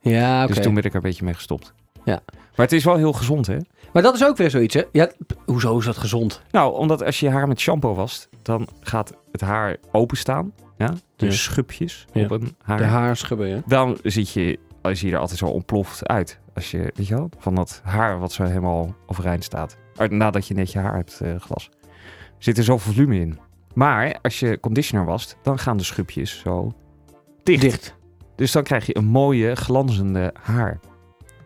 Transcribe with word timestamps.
Ja, 0.00 0.42
oké. 0.44 0.54
Dus 0.54 0.62
toen 0.62 0.74
ben 0.74 0.82
ik 0.84 0.90
er 0.90 0.96
een 0.96 1.02
beetje 1.02 1.24
mee 1.24 1.34
gestopt. 1.34 1.72
Ja. 2.04 2.20
Maar 2.56 2.66
het 2.66 2.72
is 2.72 2.84
wel 2.84 2.96
heel 2.96 3.12
gezond, 3.12 3.46
hè? 3.46 3.56
Maar 3.92 4.02
dat 4.02 4.14
is 4.14 4.24
ook 4.24 4.36
weer 4.36 4.50
zoiets, 4.50 4.74
hè? 4.74 4.82
Ja, 4.92 5.10
hoezo 5.46 5.78
is 5.78 5.84
dat 5.84 5.96
gezond? 5.96 6.42
Nou, 6.50 6.74
omdat 6.78 7.02
als 7.04 7.20
je 7.20 7.26
je 7.26 7.32
haar 7.32 7.48
met 7.48 7.60
shampoo 7.60 7.94
wast, 7.94 8.28
dan 8.42 8.68
gaat 8.80 9.12
het 9.32 9.40
haar 9.40 9.76
openstaan. 9.92 10.52
Ja? 10.78 10.94
Dus 11.16 11.34
Ja. 11.34 11.40
schubjes 11.50 12.06
Ja. 12.12 12.22
op 12.24 12.30
een 12.30 12.56
haar. 12.62 12.76
De 12.78 12.84
haarschubben, 12.84 13.48
ja. 13.48 13.62
Dan 13.66 13.98
ziet 14.02 14.30
je, 14.30 14.58
als 14.82 15.00
je 15.00 15.10
er 15.12 15.18
altijd 15.18 15.38
zo 15.38 15.46
ontploft 15.46 16.06
uit. 16.08 16.38
Als 16.54 16.70
je, 16.70 16.78
weet 16.94 17.06
je 17.06 17.14
wel, 17.14 17.30
van 17.38 17.54
dat 17.54 17.80
haar 17.84 18.18
wat 18.18 18.32
zo 18.32 18.44
helemaal 18.44 18.94
overeind 19.06 19.44
staat. 19.44 19.76
Eh, 19.96 20.08
Nadat 20.08 20.46
je 20.46 20.54
net 20.54 20.72
je 20.72 20.78
haar 20.78 20.94
hebt 20.96 21.20
eh 21.20 21.30
gewassen. 21.38 21.72
Er 21.82 22.44
zit 22.44 22.58
er 22.58 22.64
zoveel 22.64 22.92
volume 22.92 23.18
in. 23.20 23.38
Maar 23.78 24.18
als 24.22 24.40
je 24.40 24.60
conditioner 24.60 25.04
wast, 25.04 25.36
dan 25.42 25.58
gaan 25.58 25.76
de 25.76 25.84
schubjes 25.84 26.38
zo 26.38 26.72
dicht. 27.42 27.60
Dicht. 27.60 27.94
Dus 28.36 28.52
dan 28.52 28.62
krijg 28.62 28.86
je 28.86 28.96
een 28.96 29.04
mooie, 29.04 29.56
glanzende 29.56 30.34
haar. 30.42 30.80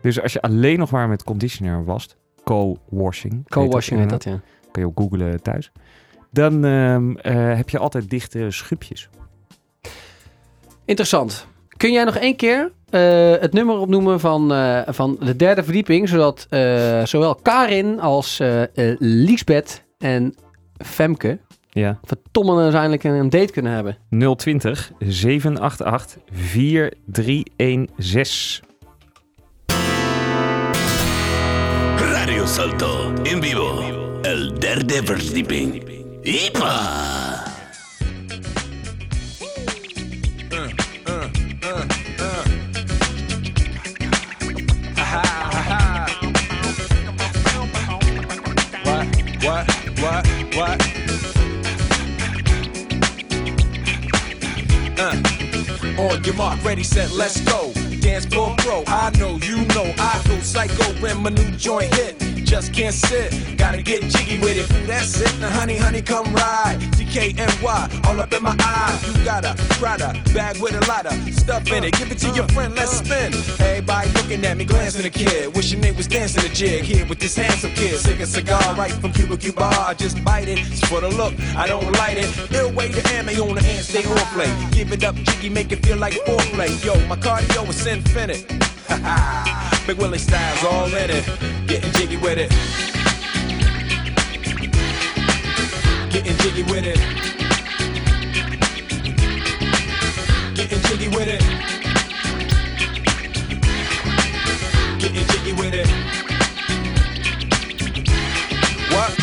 Dus 0.01 0.21
als 0.21 0.33
je 0.33 0.41
alleen 0.41 0.79
nog 0.79 0.91
maar 0.91 1.07
met 1.07 1.23
conditioner 1.23 1.85
wast, 1.85 2.17
co-washing. 2.43 3.49
Co-washing 3.49 3.99
heet 3.99 4.11
heet 4.11 4.23
dat, 4.23 4.33
ja. 4.33 4.41
Kan 4.71 4.81
je 4.81 4.87
ook 4.87 4.99
googlen 4.99 5.41
thuis. 5.41 5.71
Dan 6.31 6.65
ehm, 6.65 7.15
eh, 7.15 7.55
heb 7.55 7.69
je 7.69 7.77
altijd 7.77 8.09
dichte 8.09 8.51
schubjes. 8.51 9.09
Interessant. 10.85 11.47
Kun 11.77 11.91
jij 11.91 12.03
nog 12.03 12.15
één 12.15 12.35
keer 12.35 12.71
eh, 12.89 13.31
het 13.31 13.53
nummer 13.53 13.77
opnoemen 13.77 14.19
van, 14.19 14.53
eh, 14.53 14.81
van 14.85 15.17
de 15.19 15.35
derde 15.35 15.63
verdieping, 15.63 16.09
zodat 16.09 16.47
zowel 17.03 17.35
Karin 17.35 17.99
als 17.99 18.41
Liesbeth 18.99 19.83
en 19.97 20.35
Femke 20.77 21.39
Ja. 21.73 21.99
verdomme 22.03 22.61
uiteindelijk 22.61 23.03
een 23.03 23.29
date 23.29 23.51
kunnen 23.51 23.71
hebben? 23.71 23.97
020 24.37 24.91
788 24.99 26.17
4316. 26.31 28.61
Radio 31.97 32.45
Salto, 32.45 33.13
en 33.23 33.43
vivo. 33.43 33.81
El 34.21 34.59
derde 34.59 35.01
verdieping. 35.03 35.83
¡Ipa! 36.21 37.32
On 56.03 56.21
your 56.25 56.35
mark, 56.35 56.61
ready, 56.65 56.83
set, 56.83 57.11
let's 57.11 57.39
go. 57.39 57.71
Dance 58.01 58.25
floor 58.25 58.53
pro, 58.57 58.83
I 58.87 59.09
know, 59.17 59.37
you 59.41 59.65
know, 59.67 59.93
I 59.97 60.21
go 60.27 60.37
psycho 60.41 60.83
when 61.01 61.23
my 61.23 61.29
new 61.29 61.49
joint 61.51 61.93
hit. 61.95 62.32
Just 62.53 62.71
can't 62.71 62.93
sit, 62.93 63.57
gotta 63.57 63.81
get 63.81 64.03
jiggy 64.03 64.37
with 64.37 64.55
it. 64.55 64.85
That's 64.85 65.19
it, 65.19 65.39
now 65.39 65.49
honey, 65.49 65.75
honey, 65.75 66.03
come 66.03 66.31
ride. 66.35 66.77
DKNY, 66.93 68.05
all 68.05 68.21
up 68.21 68.31
in 68.31 68.43
my 68.43 68.55
eye. 68.59 69.01
You 69.07 69.25
got 69.25 69.43
a 69.43 69.55
Prada 69.79 70.13
bag 70.35 70.61
with 70.61 70.75
a 70.75 70.87
lot 70.87 71.07
of 71.07 71.13
stuff 71.33 71.65
in 71.71 71.83
it. 71.83 71.97
Give 71.97 72.11
it 72.11 72.19
to 72.19 72.29
your 72.29 72.47
friend, 72.49 72.75
let's 72.75 72.91
spin. 72.91 73.33
Everybody 73.59 74.11
looking 74.11 74.45
at 74.45 74.55
me, 74.55 74.65
glancing 74.65 75.03
a 75.03 75.09
kid. 75.09 75.55
Wishing 75.55 75.81
they 75.81 75.93
was 75.93 76.05
dancing 76.05 76.45
a 76.45 76.53
jig 76.53 76.83
here 76.83 77.07
with 77.07 77.17
this 77.17 77.35
handsome 77.35 77.71
kid. 77.73 77.97
Sick 77.97 78.19
a 78.19 78.27
cigar 78.27 78.75
right 78.75 78.91
from 78.91 79.11
Cuba 79.13 79.35
Cuba. 79.35 79.63
I 79.63 79.95
just 79.95 80.23
bite 80.23 80.47
it. 80.47 80.59
It's 80.59 80.87
for 80.87 81.01
the 81.01 81.09
look, 81.09 81.33
I 81.57 81.65
don't 81.65 81.91
light 81.93 82.19
it. 82.19 82.75
Way 82.75 82.89
to 82.89 83.01
ammo 83.15 83.31
on 83.49 83.55
the 83.55 83.63
hand, 83.63 83.83
stay 83.83 84.05
on 84.05 84.17
play. 84.35 84.69
Give 84.73 84.93
it 84.93 85.03
up, 85.03 85.15
jiggy, 85.15 85.49
make 85.49 85.71
it 85.71 85.83
feel 85.83 85.97
like 85.97 86.13
foreplay. 86.27 86.69
Yo, 86.85 86.93
my 87.07 87.15
cardio 87.15 87.67
is 87.67 87.87
infinite. 87.87 88.45
Big 89.87 89.97
Willie 89.97 90.19
styles 90.19 90.63
all 90.65 90.93
in 90.93 91.09
it. 91.09 91.52
Getting 91.67 91.91
jiggy 91.93 92.17
with 92.17 92.37
it. 92.37 92.49
Getting 96.11 96.37
jiggy 96.37 96.63
with 96.63 96.85
it. 96.85 96.99
Getting 100.55 100.81
jiggy 100.81 101.07
with 101.09 101.27
it. 101.27 101.41
Getting 104.99 105.25
jiggy 105.27 105.53
with 105.53 105.73
it. 105.73 105.87
What? 108.91 109.22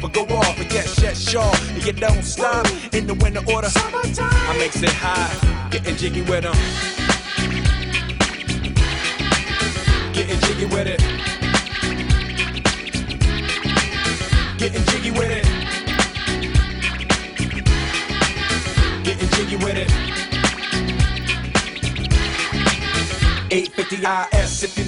but 0.00 0.12
go 0.12 0.22
off. 0.36 0.56
But 0.56 0.72
yes, 0.72 1.00
yes, 1.02 1.20
sure. 1.20 1.52
And 1.74 1.84
you 1.84 1.92
don't 1.92 2.22
stop 2.22 2.66
in 2.92 3.06
the 3.06 3.14
winter 3.14 3.42
order. 3.52 3.68
I 3.74 4.56
makes 4.58 4.82
it 4.82 4.90
high, 4.90 5.32
getting 5.70 5.96
jiggy 5.96 6.22
with 6.22 6.44
them. 6.44 6.54
Getting 10.12 10.40
jiggy 10.40 10.66
with 10.66 10.86
it. 10.86 11.00
Getting 14.58 14.84
jiggy 14.84 15.10
with 15.12 15.30
it. 15.30 15.44
Getting 19.04 19.28
jiggy 19.30 19.56
with 19.56 19.76
it. 19.76 19.90
850 23.50 23.96
IS 24.36 24.62
if 24.62 24.76
you 24.78 24.87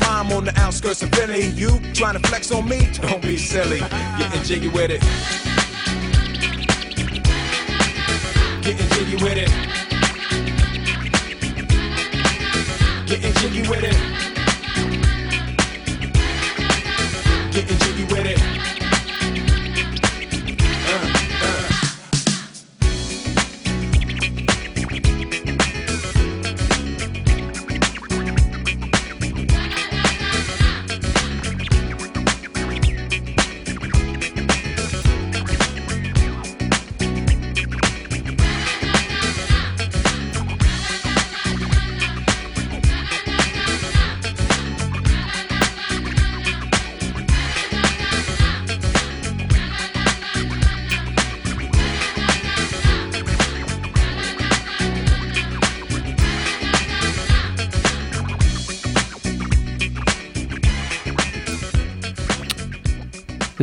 mom 0.00 0.32
on 0.32 0.44
the 0.44 0.58
outskirts 0.60 1.02
of 1.02 1.10
Philly. 1.10 1.46
You 1.48 1.80
trying 1.94 2.20
to 2.20 2.28
flex 2.28 2.50
on 2.52 2.68
me? 2.68 2.88
Don't 3.00 3.22
be 3.22 3.36
silly. 3.36 3.80
Getting 3.80 4.42
jiggy 4.42 4.68
with 4.68 4.90
it. 4.90 5.00
Getting 8.62 8.88
jiggy 8.90 9.16
with 9.22 9.38
it. 9.38 9.50
Getting 13.06 13.32
jiggy 13.34 13.68
with 13.68 13.84
it. 13.84 13.96
Getting 17.52 17.78
jiggy 17.78 17.78
with 17.78 17.84
it. 17.84 17.87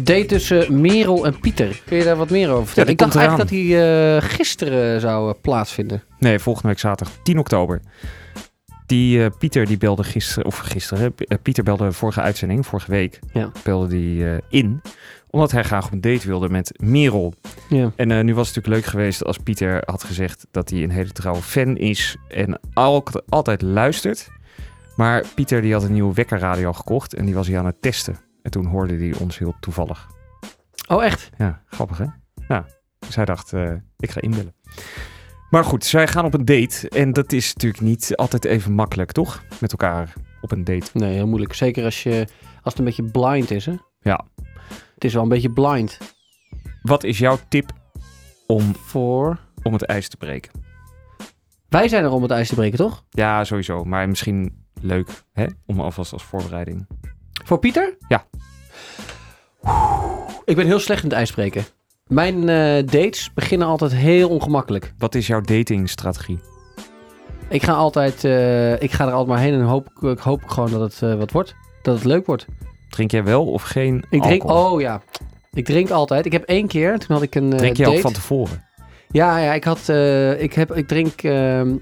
Date 0.05 0.25
tussen 0.25 0.81
Merel 0.81 1.25
en 1.25 1.39
Pieter. 1.39 1.81
Kun 1.85 1.97
je 1.97 2.03
daar 2.03 2.15
wat 2.15 2.29
meer 2.29 2.49
over 2.49 2.65
vertellen? 2.65 2.91
ik 2.91 2.97
dacht 2.97 3.15
eigenlijk 3.15 3.49
dat 3.49 3.59
hij 3.59 4.15
eh, 4.15 4.21
gisteren 4.29 5.01
zou 5.01 5.29
eh, 5.29 5.35
plaatsvinden. 5.41 6.03
Nee, 6.19 6.39
volgende 6.39 6.67
week 6.67 6.79
zaterdag 6.79 7.15
10 7.23 7.39
oktober. 7.39 7.81
Die 8.85 9.23
eh, 9.23 9.29
Pieter 9.39 9.65
die 9.65 9.77
belde 9.77 10.03
gisteren, 10.03 10.45
of 10.45 10.57
gisteren, 10.57 11.15
Pieter 11.41 11.63
belde 11.63 11.91
vorige 11.91 12.21
uitzending, 12.21 12.65
vorige 12.65 12.91
week, 12.91 13.19
Ja. 13.33 13.51
belde 13.63 13.87
die 13.87 14.25
in. 14.49 14.81
Omdat 15.29 15.51
hij 15.51 15.63
graag 15.63 15.85
op 15.85 15.91
een 15.91 16.01
date 16.01 16.27
wilde 16.27 16.49
met 16.49 16.71
Merel. 16.83 17.33
Ja. 17.69 17.91
En 17.95 18.25
nu 18.25 18.33
was 18.35 18.47
het 18.47 18.55
natuurlijk 18.55 18.83
leuk 18.83 18.85
geweest 18.93 19.23
als 19.25 19.37
Pieter 19.37 19.81
had 19.85 20.03
gezegd 20.03 20.45
dat 20.51 20.69
hij 20.69 20.83
een 20.83 20.89
hele 20.89 21.11
trouwe 21.11 21.41
fan 21.41 21.77
is 21.77 22.15
en 22.27 22.59
al- 22.73 23.03
altijd 23.29 23.61
luistert. 23.61 24.27
Maar 24.95 25.23
Pieter 25.35 25.61
die 25.61 25.73
had 25.73 25.83
een 25.83 25.93
nieuwe 25.93 26.13
wekkerradio 26.13 26.73
gekocht 26.73 27.13
en 27.13 27.25
die 27.25 27.33
was 27.35 27.47
hij 27.47 27.57
aan 27.57 27.65
het 27.65 27.81
testen. 27.81 28.17
En 28.45 28.51
toen 28.51 28.65
hoorde 28.65 28.97
hij 28.97 29.13
ons 29.19 29.37
heel 29.37 29.55
toevallig. 29.59 30.07
Oh, 30.87 31.03
echt? 31.03 31.29
Ja, 31.37 31.61
grappig 31.67 31.97
hè? 31.97 32.05
Nou, 32.47 32.63
dus 32.99 33.15
hij 33.15 33.25
dacht, 33.25 33.53
eh, 33.53 33.73
ik 33.97 34.11
ga 34.11 34.21
inbellen. 34.21 34.55
Maar 35.49 35.63
goed, 35.63 35.85
zij 35.85 36.07
gaan 36.07 36.25
op 36.25 36.33
een 36.33 36.45
date. 36.45 36.89
En 36.89 37.13
dat 37.13 37.31
is 37.31 37.53
natuurlijk 37.53 37.83
niet 37.83 38.15
altijd 38.15 38.45
even 38.45 38.71
makkelijk, 38.71 39.11
toch? 39.11 39.43
Met 39.59 39.71
elkaar 39.71 40.13
op 40.41 40.51
een 40.51 40.63
date. 40.63 40.89
Nee, 40.93 41.13
heel 41.13 41.27
moeilijk. 41.27 41.53
Zeker 41.53 41.83
als, 41.83 42.03
je, 42.03 42.27
als 42.61 42.73
het 42.73 42.77
een 42.77 42.85
beetje 42.85 43.03
blind 43.03 43.51
is, 43.51 43.65
hè? 43.65 43.75
Ja. 43.99 44.25
Het 44.93 45.03
is 45.03 45.13
wel 45.13 45.23
een 45.23 45.29
beetje 45.29 45.51
blind 45.51 45.97
Wat 46.81 47.03
is 47.03 47.17
jouw 47.17 47.37
tip 47.49 47.71
om, 48.47 48.75
voor... 48.75 49.39
om 49.63 49.73
het 49.73 49.85
ijs 49.85 50.09
te 50.09 50.17
breken? 50.17 50.51
Wij 51.69 51.87
zijn 51.87 52.03
er 52.03 52.11
om 52.11 52.21
het 52.21 52.31
ijs 52.31 52.49
te 52.49 52.55
breken, 52.55 52.77
toch? 52.77 53.05
Ja, 53.09 53.43
sowieso. 53.43 53.83
Maar 53.83 54.09
misschien 54.09 54.65
leuk, 54.81 55.23
hè? 55.33 55.45
Om 55.65 55.79
alvast 55.79 56.13
als 56.13 56.23
voorbereiding. 56.23 56.87
Voor 57.43 57.59
Pieter? 57.59 57.97
Ja. 58.07 58.25
Ik 60.45 60.55
ben 60.55 60.65
heel 60.65 60.79
slecht 60.79 61.03
in 61.03 61.09
het 61.09 61.17
ijs 61.17 61.31
breken. 61.31 61.63
Mijn 62.07 62.49
eh, 62.49 62.85
dates 62.85 63.31
beginnen 63.33 63.67
altijd 63.67 63.95
heel 63.95 64.29
ongemakkelijk. 64.29 64.93
Wat 64.97 65.15
is 65.15 65.27
jouw 65.27 65.41
datingstrategie? 65.41 66.39
Ik 67.49 67.63
ga 67.63 67.73
altijd, 67.73 68.23
eh, 68.23 68.81
ik 68.81 68.91
ga 68.91 69.05
er 69.05 69.11
altijd 69.11 69.27
maar 69.27 69.39
heen 69.39 69.53
en 69.53 69.61
hoop, 69.61 69.87
ik 70.01 70.19
hoop 70.19 70.41
gewoon 70.47 70.71
dat 70.71 70.81
het 70.81 71.01
eh, 71.11 71.17
wat 71.17 71.31
wordt. 71.31 71.55
Dat 71.81 71.95
het 71.95 72.03
leuk 72.03 72.25
wordt. 72.25 72.45
Drink 72.89 73.11
jij 73.11 73.23
wel 73.23 73.45
of 73.45 73.63
geen 73.63 74.05
Ik 74.09 74.21
drink, 74.21 74.43
alcohol? 74.43 74.73
oh 74.73 74.81
ja. 74.81 75.01
Ik 75.53 75.65
drink 75.65 75.89
altijd. 75.89 76.25
Ik 76.25 76.31
heb 76.31 76.43
één 76.43 76.67
keer, 76.67 76.97
toen 76.99 77.15
had 77.15 77.21
ik 77.21 77.35
een 77.35 77.49
Drink 77.49 77.77
je 77.77 77.83
date. 77.83 77.95
ook 77.95 78.01
van 78.01 78.13
tevoren? 78.13 78.63
Ja, 79.07 79.37
ja, 79.37 79.53
ik 79.53 79.63
had, 79.63 79.89
ik 80.39 80.53
heb, 80.53 80.75
ik 80.75 80.87
drink, 80.87 81.21
ehm, 81.21 81.75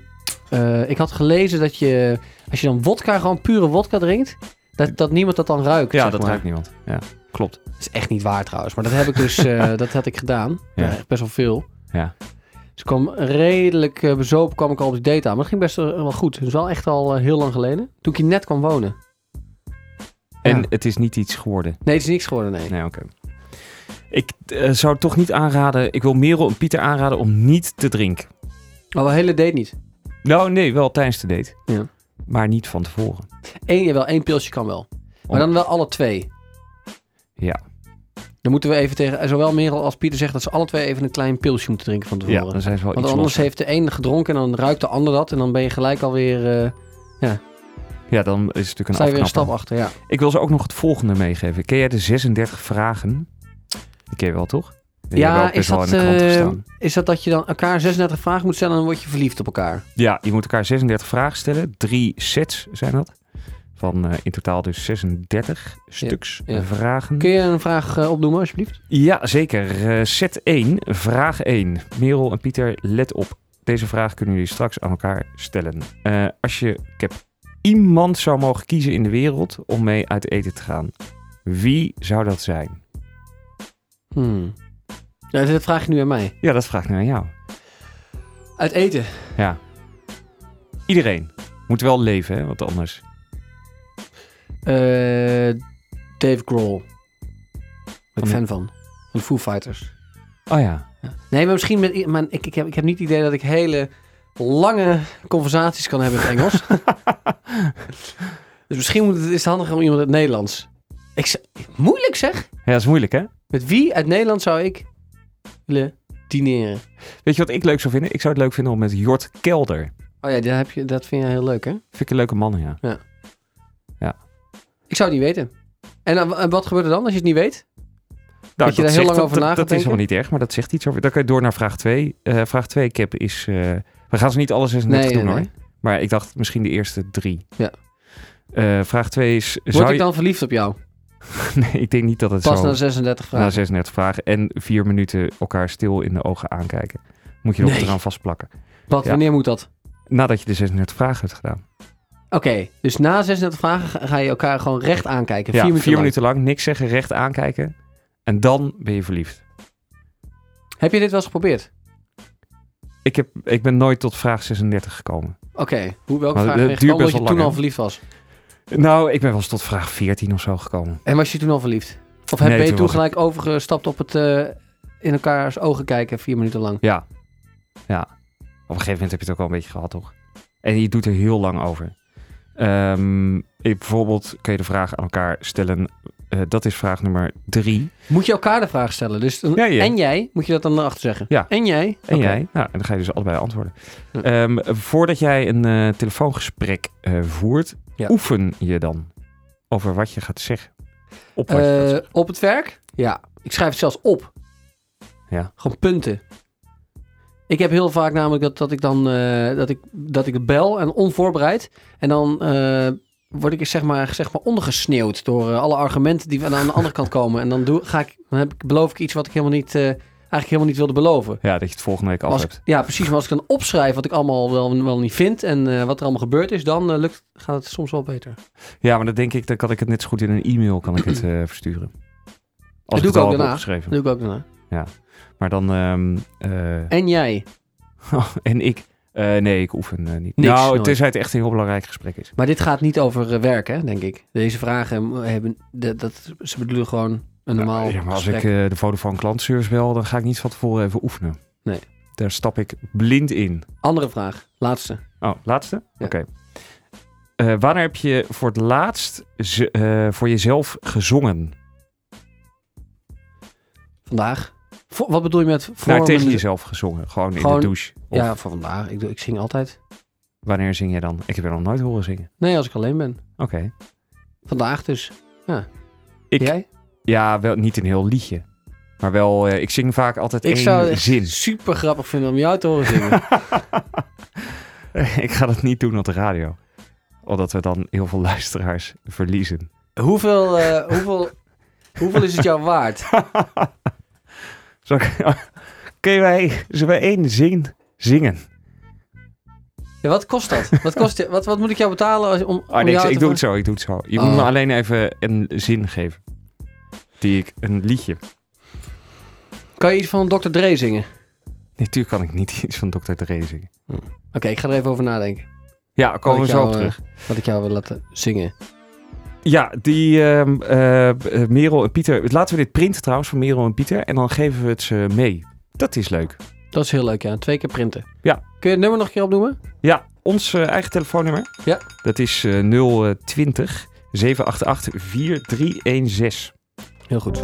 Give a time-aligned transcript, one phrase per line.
[0.50, 2.18] eh, ik had gelezen dat je,
[2.52, 4.38] als je dan wodka, gewoon pure wodka drinkt,
[4.76, 5.92] dat, dat niemand dat dan ruikt.
[5.94, 6.30] Ja, dat maar.
[6.30, 6.72] ruikt niemand.
[6.86, 7.00] Ja,
[7.34, 7.60] klopt.
[7.66, 10.18] Dat is echt niet waar trouwens, maar dat heb ik dus, eh, dat had ik
[10.18, 10.60] gedaan.
[10.76, 10.90] Ja.
[11.08, 11.66] Best wel veel.
[11.92, 12.16] Ja.
[12.50, 15.48] Dus ik kwam redelijk eh, bezopen, kwam ik al op die date aan, maar dat
[15.48, 16.42] ging best wel wel goed.
[16.42, 17.90] Is wel echt al eh, heel lang geleden.
[18.02, 18.96] Toen ik hier net kwam wonen.
[20.42, 20.66] En Ja.
[20.70, 21.78] het is niet iets geworden.
[21.84, 22.70] Nee, het is niks geworden, nee.
[22.70, 23.02] Nee, oké.
[24.10, 25.94] Ik eh, zou toch niet aanraden...
[25.94, 28.28] Ik wil Merel en Pieter aanraden om niet te drinken.
[28.90, 29.74] Wel hele date niet.
[30.24, 31.54] Nou, nee, wel tijdens de date.
[31.66, 31.88] Ja.
[32.26, 33.26] Maar niet van tevoren.
[33.66, 34.88] Eén, jawel, één pilsje kan wel.
[35.30, 36.32] Maar dan wel alle twee.
[37.44, 37.60] Ja.
[38.42, 41.04] Dan moeten we even tegen, zowel Merel als Pieter zeggen dat ze alle twee even
[41.04, 42.52] een klein pilsje moeten drinken van Ja, tevoren.
[42.54, 43.44] dan zijn ze wel Want iets anders losser.
[43.44, 45.32] heeft de een gedronken en dan ruikt de ander dat.
[45.32, 47.32] En dan ben je gelijk alweer, eh
[48.10, 49.78] Ja, dan is het natuurlijk een sta je weer een stap achter.
[49.78, 49.90] Ja.
[50.08, 51.66] Ik wil ze ook nog het volgende meegeven.
[51.66, 53.28] Ken jij de 36 vragen?
[54.04, 54.74] Die ken je wel, toch?
[55.10, 56.64] Die Ja, is dat, gestaan.
[56.80, 59.40] is dat dat je dan elkaar 36 vragen moet stellen en dan word je verliefd
[59.40, 59.84] op elkaar?
[59.96, 61.74] Ja, je moet elkaar 36 vragen stellen.
[61.78, 63.12] Drie sets zijn dat.
[63.76, 66.64] Van eh, in totaal dus 36 stuks ja.
[66.64, 67.18] vragen.
[67.18, 68.80] Kun je een vraag eh, opnoemen alsjeblieft?
[68.88, 69.90] Ja, zeker.
[69.90, 71.82] Eh, set 1, vraag 1.
[72.00, 73.40] Merel en Pieter, let op.
[73.64, 75.82] Deze vraag kunnen jullie straks aan elkaar stellen.
[76.40, 77.14] Als je ik heb
[77.62, 80.90] iemand zou mogen kiezen in de wereld om mee uit eten te gaan,
[81.44, 82.82] wie zou dat zijn?
[84.14, 84.54] Hmm.
[85.30, 86.34] Ja, dat vraag je nu aan mij.
[86.42, 87.26] Ja, dat vraag ik nu aan jou.
[88.58, 89.04] Uit eten.
[89.38, 89.58] Ja.
[90.86, 91.32] Iedereen.
[91.68, 92.46] Moet wel leven, hè?
[92.46, 93.02] Want anders...
[94.64, 95.62] Eh,
[96.18, 96.82] Dave Grohl.
[98.14, 98.70] Ben ik fan van.
[99.12, 99.94] Van Foo Fighters.
[100.52, 100.92] Oh ja.
[101.30, 102.06] Nee, maar misschien met...
[102.06, 103.90] Maar ik, ik, heb, ik heb niet het idee dat ik hele
[104.34, 106.64] lange conversaties kan hebben in het Engels.
[108.68, 110.70] dus misschien moet het, is het handiger om iemand uit het Nederlands.
[111.16, 111.36] Ik,
[111.76, 112.50] moeilijk zeg.
[112.52, 113.24] Ja, dat is moeilijk, hè?
[113.48, 114.86] Met wie uit Nederland zou ik
[115.66, 115.94] willen
[116.28, 116.80] dineren?
[117.24, 118.14] Weet je wat ik leuk zou vinden?
[118.14, 119.94] Ik zou het leuk vinden om met Jort Kelder.
[120.22, 121.72] Oh ja, dat, heb je, dat vind je heel leuk, hè?
[121.72, 123.00] Vind ik een leuke man, ja.
[124.94, 125.52] Ik zou het niet weten.
[126.04, 127.66] En, dan- en wat gebeurt er dan als je het niet weet?
[128.56, 130.54] Nou, je daar heel lang over na dat, dat is helemaal niet erg, maar dat
[130.54, 131.02] zegt iets over.
[131.02, 132.16] Dan kan je door naar vraag 2.
[132.24, 133.46] vraag 2, Cap, is...
[133.50, 133.56] eh,
[134.10, 135.52] we gaan ze niet alle 36 Nee, doen, nee, hoor.
[135.54, 135.64] nee.
[135.82, 137.46] Maar ik dacht misschien de eerste drie.
[137.58, 137.72] Ja.
[138.54, 139.60] Eh, vraag 2 is...
[139.64, 140.76] Word zou ik je- dan verliefd op jou?
[141.56, 142.66] nee, ik denk niet dat het Pas zo...
[142.66, 143.46] na 36 vragen.
[143.46, 147.00] na 36 vragen en vier minuten elkaar stil in de ogen aankijken.
[147.44, 147.82] Moet je nog Nee.
[147.82, 148.48] eraan vastplakken.
[148.88, 149.10] Wat, Ja.
[149.10, 149.70] wanneer moet dat?
[150.08, 151.66] Nadat je de 36 vragen hebt gedaan.
[152.34, 155.54] Oké, dus na 36 vragen ga- je elkaar gewoon recht aankijken.
[155.54, 156.00] Ja, vier minuten lang.
[156.04, 156.38] minuten lang.
[156.38, 157.76] Niks zeggen, recht aankijken.
[158.24, 159.44] En dan ben je verliefd.
[160.78, 161.72] Heb je dit wel eens geprobeerd?
[163.04, 165.38] Ik, heb, ik ben nooit tot vraag 36 gekomen.
[165.54, 168.02] Oké, hoe welke Maar vraag ben je gekomen dat je toen al verliefd was?
[168.76, 171.00] Nou, ik ben wel eens tot vraag 14 of zo gekomen.
[171.04, 171.98] En was je toen al verliefd?
[172.32, 174.40] Of heb Nee, je toen gelijk overgestapt op het eh,
[175.00, 176.78] in elkaars ogen kijken vier minuten lang?
[176.82, 177.06] Ja.
[177.88, 178.02] Ja.
[178.02, 178.10] Op
[178.70, 180.14] een gegeven moment heb je het ook wel een beetje gehad, toch?
[180.62, 181.96] En je doet er heel lang over.
[183.62, 185.90] Ik- bijvoorbeeld kun je de vraag aan elkaar stellen.
[186.30, 187.90] eh, dat is vraag nummer drie.
[188.08, 189.20] Moet je elkaar de vraag stellen?
[189.20, 189.84] Dus dan- Ja, ja.
[189.84, 191.26] En jij, moet je dat dan erachter zeggen?
[191.30, 191.46] Ja.
[191.50, 191.98] En jij?
[192.06, 192.48] En jij?
[192.54, 193.74] Nou, en dan ga je dus allebei antwoorden.
[194.22, 197.76] Ehm, voordat jij een eh, telefoongesprek eh, voert,
[198.10, 199.12] oefen je dan
[199.68, 200.72] over wat je gaat zeggen.
[201.34, 202.08] Op wat je gaat zeggen.
[202.12, 202.82] op het werk?
[202.96, 203.22] Ja.
[203.42, 204.32] Ik schrijf het zelfs op.
[205.30, 205.52] Ja.
[205.56, 206.22] Gewoon punten.
[207.54, 210.80] Ik heb heel vaak namelijk dat, dat ik dan eh, dat ik, dat ik bel
[210.80, 211.72] en onvoorbereid.
[212.00, 212.88] En dan eh,
[213.28, 216.94] word ik zeg maar, zeg maar ondergesneeuwd door eh, alle argumenten die aan de andere
[216.94, 217.42] kant komen.
[217.42, 219.76] En dan, doe, ga ik, dan heb ik, beloof ik iets wat ik helemaal niet,
[219.76, 221.40] eigenlijk helemaal niet wilde beloven.
[221.42, 222.62] Ja, dat je het volgende week af hebt.
[222.64, 223.06] ja, precies.
[223.06, 226.04] Maar als ik dan opschrijf wat ik allemaal wel, wel niet vind en wat er
[226.04, 228.34] allemaal gebeurd is, dan lukt, gaat het soms wel beter.
[228.80, 230.80] Ja, maar dan denk ik, dan kan ik het net zo goed in een e-mail
[230.80, 231.92] kan ik het versturen.
[232.86, 233.58] Als doe ik ook daarna.
[233.66, 234.46] Dat doe ik ook daarna.
[235.38, 235.72] Maar dan...
[235.72, 237.44] ehm, eh, En jij.
[238.44, 238.86] en ik?
[239.12, 240.36] Eh, nee, ik oefen eh, niet.
[240.36, 240.84] Niks, nou, nooit.
[240.84, 242.32] tenzij het echt een heel belangrijk gesprek is.
[242.36, 244.26] Maar dit gaat niet over werk, hè, denk ik.
[244.32, 248.64] Deze vragen hebben, dat, dat, ze bedoelen gewoon een normaal ja, maar als gesprek.
[248.64, 251.36] ik de Vodafone klantservice bel, dan ga ik niet van tevoren even oefenen.
[251.64, 251.80] Nee.
[252.16, 253.64] Daar stap ik blind in.
[253.80, 255.00] Andere vraag, laatste.
[255.20, 255.84] Oh, laatste?
[255.98, 256.06] Ja.
[256.06, 256.26] Oké.
[257.36, 259.26] Eh, wanneer heb je voor het laatst
[260.10, 261.52] voor jezelf gezongen?
[264.04, 264.53] Vandaag.
[264.94, 267.10] Voor- wat bedoel je met voor nou, tegen jezelf gezongen.
[267.10, 267.94] Gewoon, in de douche.
[268.10, 268.90] Of Ja, voor vandaag.
[268.90, 269.80] Ik, ik zing altijd.
[270.40, 271.20] wanneer zing je dan?
[271.26, 272.32] Ik heb je nog nooit horen zingen.
[272.38, 273.18] Nee, als ik alleen ben.
[273.38, 273.74] Oké.
[274.44, 275.12] Vandaag dus.
[276.30, 276.68] Ik, Jij?
[277.04, 278.44] Ja, wel niet een heel liedje.
[279.00, 281.28] Maar wel, eh, ik zing vaak altijd Ik één zou het zin.
[281.48, 283.22] super grappig vinden om jou te horen zingen.
[285.26, 286.56] ik ga dat niet doen op de radio.
[287.24, 289.70] Omdat we dan heel veel luisteraars verliezen.
[290.02, 291.30] hoeveel, eh, hoeveel,
[292.00, 293.10] hoeveel is het jou waard?
[295.00, 295.50] Zal ik,
[296.00, 297.66] kun wij, zullen we één zin
[297.98, 298.38] zingen?
[300.02, 300.70] Ja, wat kost dat?
[300.84, 303.00] Wat, kost, je- wat, wat moet ik jou betalen als, om, Oh om nee, ik,
[303.00, 304.00] jou ik te doe het zo, ik doe het zo.
[304.08, 304.26] Je Oh.
[304.26, 306.24] moet me alleen even een zin geven.
[307.20, 308.18] Die ik, een liedje.
[309.78, 310.50] Kan je iets van Dr.
[310.50, 311.04] Dre zingen?
[311.76, 313.12] Natuurlijk kan ik niet iets van Dr.
[313.14, 313.70] Dre zingen.
[314.34, 315.46] Oké, ik ga er even over nadenken.
[315.94, 317.00] Ja, komen we ik zo jou, op eh, terug.
[317.28, 318.54] Wat ik jou wil laten zingen.
[319.44, 321.12] Ja, die eh,
[321.48, 322.32] Merel en Pieter.
[322.32, 324.04] Laten we dit printen trouwens van Merel en Pieter.
[324.04, 325.46] En dan geven we het ze mee.
[325.72, 326.36] Dat is leuk.
[326.70, 327.38] Dat is heel leuk, ja.
[327.38, 328.06] Twee keer printen.
[328.22, 328.34] Ja.
[328.34, 329.60] Kun je het nummer nog een keer opnoemen?
[329.82, 331.42] Ja, ons eh, eigen telefoonnummer.
[331.66, 331.80] Ja.
[332.04, 336.54] Dat is eh 020 788 4316.
[337.08, 337.40] Heel goed.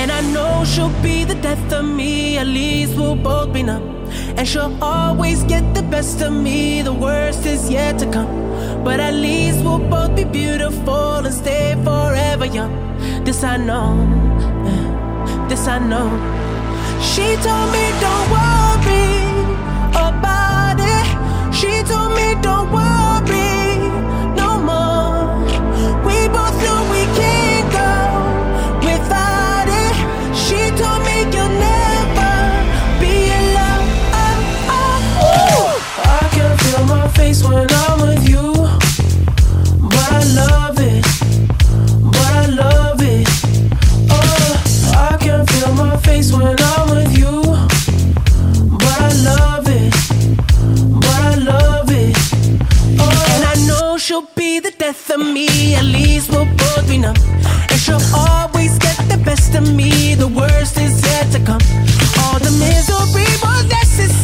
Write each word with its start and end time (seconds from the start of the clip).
And 0.00 0.10
I 0.10 0.22
know 0.32 0.64
she'll 0.64 1.02
be 1.02 1.24
the 1.24 1.34
death 1.34 1.72
of 1.74 1.84
me, 1.84 2.38
at 2.38 2.46
least 2.46 2.96
we'll 2.96 3.16
both 3.16 3.52
be 3.52 3.62
numb. 3.62 3.84
And 4.38 4.48
she'll 4.48 4.74
always 4.82 5.42
get 5.42 5.74
the 5.74 5.82
best 5.82 6.22
of 6.22 6.32
me, 6.32 6.80
the 6.80 6.94
worst 6.94 7.44
is 7.44 7.68
yet 7.68 7.98
to 7.98 8.10
come. 8.10 8.32
But 8.82 8.98
at 8.98 9.12
least 9.12 9.62
we'll 9.62 9.78
both 9.78 10.16
be 10.16 10.24
beautiful 10.24 11.16
and 11.26 11.34
stay 11.34 11.76
forever 11.84 12.46
young. 12.46 12.72
This 13.24 13.44
I 13.44 13.58
know, 13.58 13.92
this 15.50 15.68
I 15.68 15.78
know. 15.78 16.08
She 17.10 17.36
told 17.44 17.68
me 17.76 17.84
don't 18.04 18.26
worry 18.36 19.20
about 20.08 20.78
it. 20.96 21.06
She 21.54 21.82
told 21.82 22.12
me 22.16 22.40
don't 22.40 22.72
worry 22.72 23.59
face 37.30 37.44
when 37.44 37.66
I'm 37.70 38.00
with 38.00 38.28
you, 38.28 38.52
but 39.92 40.06
I 40.18 40.22
love 40.40 40.78
it, 40.80 41.04
but 42.14 42.30
I 42.42 42.46
love 42.62 43.00
it. 43.02 43.26
Oh, 44.16 45.10
I 45.10 45.16
can 45.24 45.46
feel 45.46 45.72
my 45.74 45.96
face 45.98 46.32
when 46.32 46.56
I'm 46.72 46.90
with 46.90 47.12
you, 47.16 47.34
but 48.82 48.96
I 49.08 49.12
love 49.30 49.66
it, 49.68 49.92
but 51.02 51.18
I 51.28 51.34
love 51.52 51.90
it. 52.04 52.16
Oh, 53.02 53.32
and 53.34 53.42
I 53.52 53.54
know 53.68 53.96
she'll 53.96 54.28
be 54.34 54.58
the 54.58 54.72
death 54.72 55.10
of 55.10 55.20
me. 55.20 55.76
At 55.76 55.84
least 55.84 56.30
we'll 56.30 56.50
both 56.62 56.88
be 56.88 56.98
numb. 56.98 57.16
And 57.70 57.78
she'll 57.84 58.06
always 58.14 58.76
get 58.78 58.96
the 59.08 59.20
best 59.24 59.54
of 59.54 59.64
me. 59.78 60.14
The 60.14 60.28
worst 60.28 60.78
is 60.78 60.94
yet 61.04 61.30
to 61.34 61.40
come. 61.48 61.62
All 62.22 62.38
the 62.46 62.52
misery 62.64 63.30
was 63.44 63.64
necessary 63.78 64.19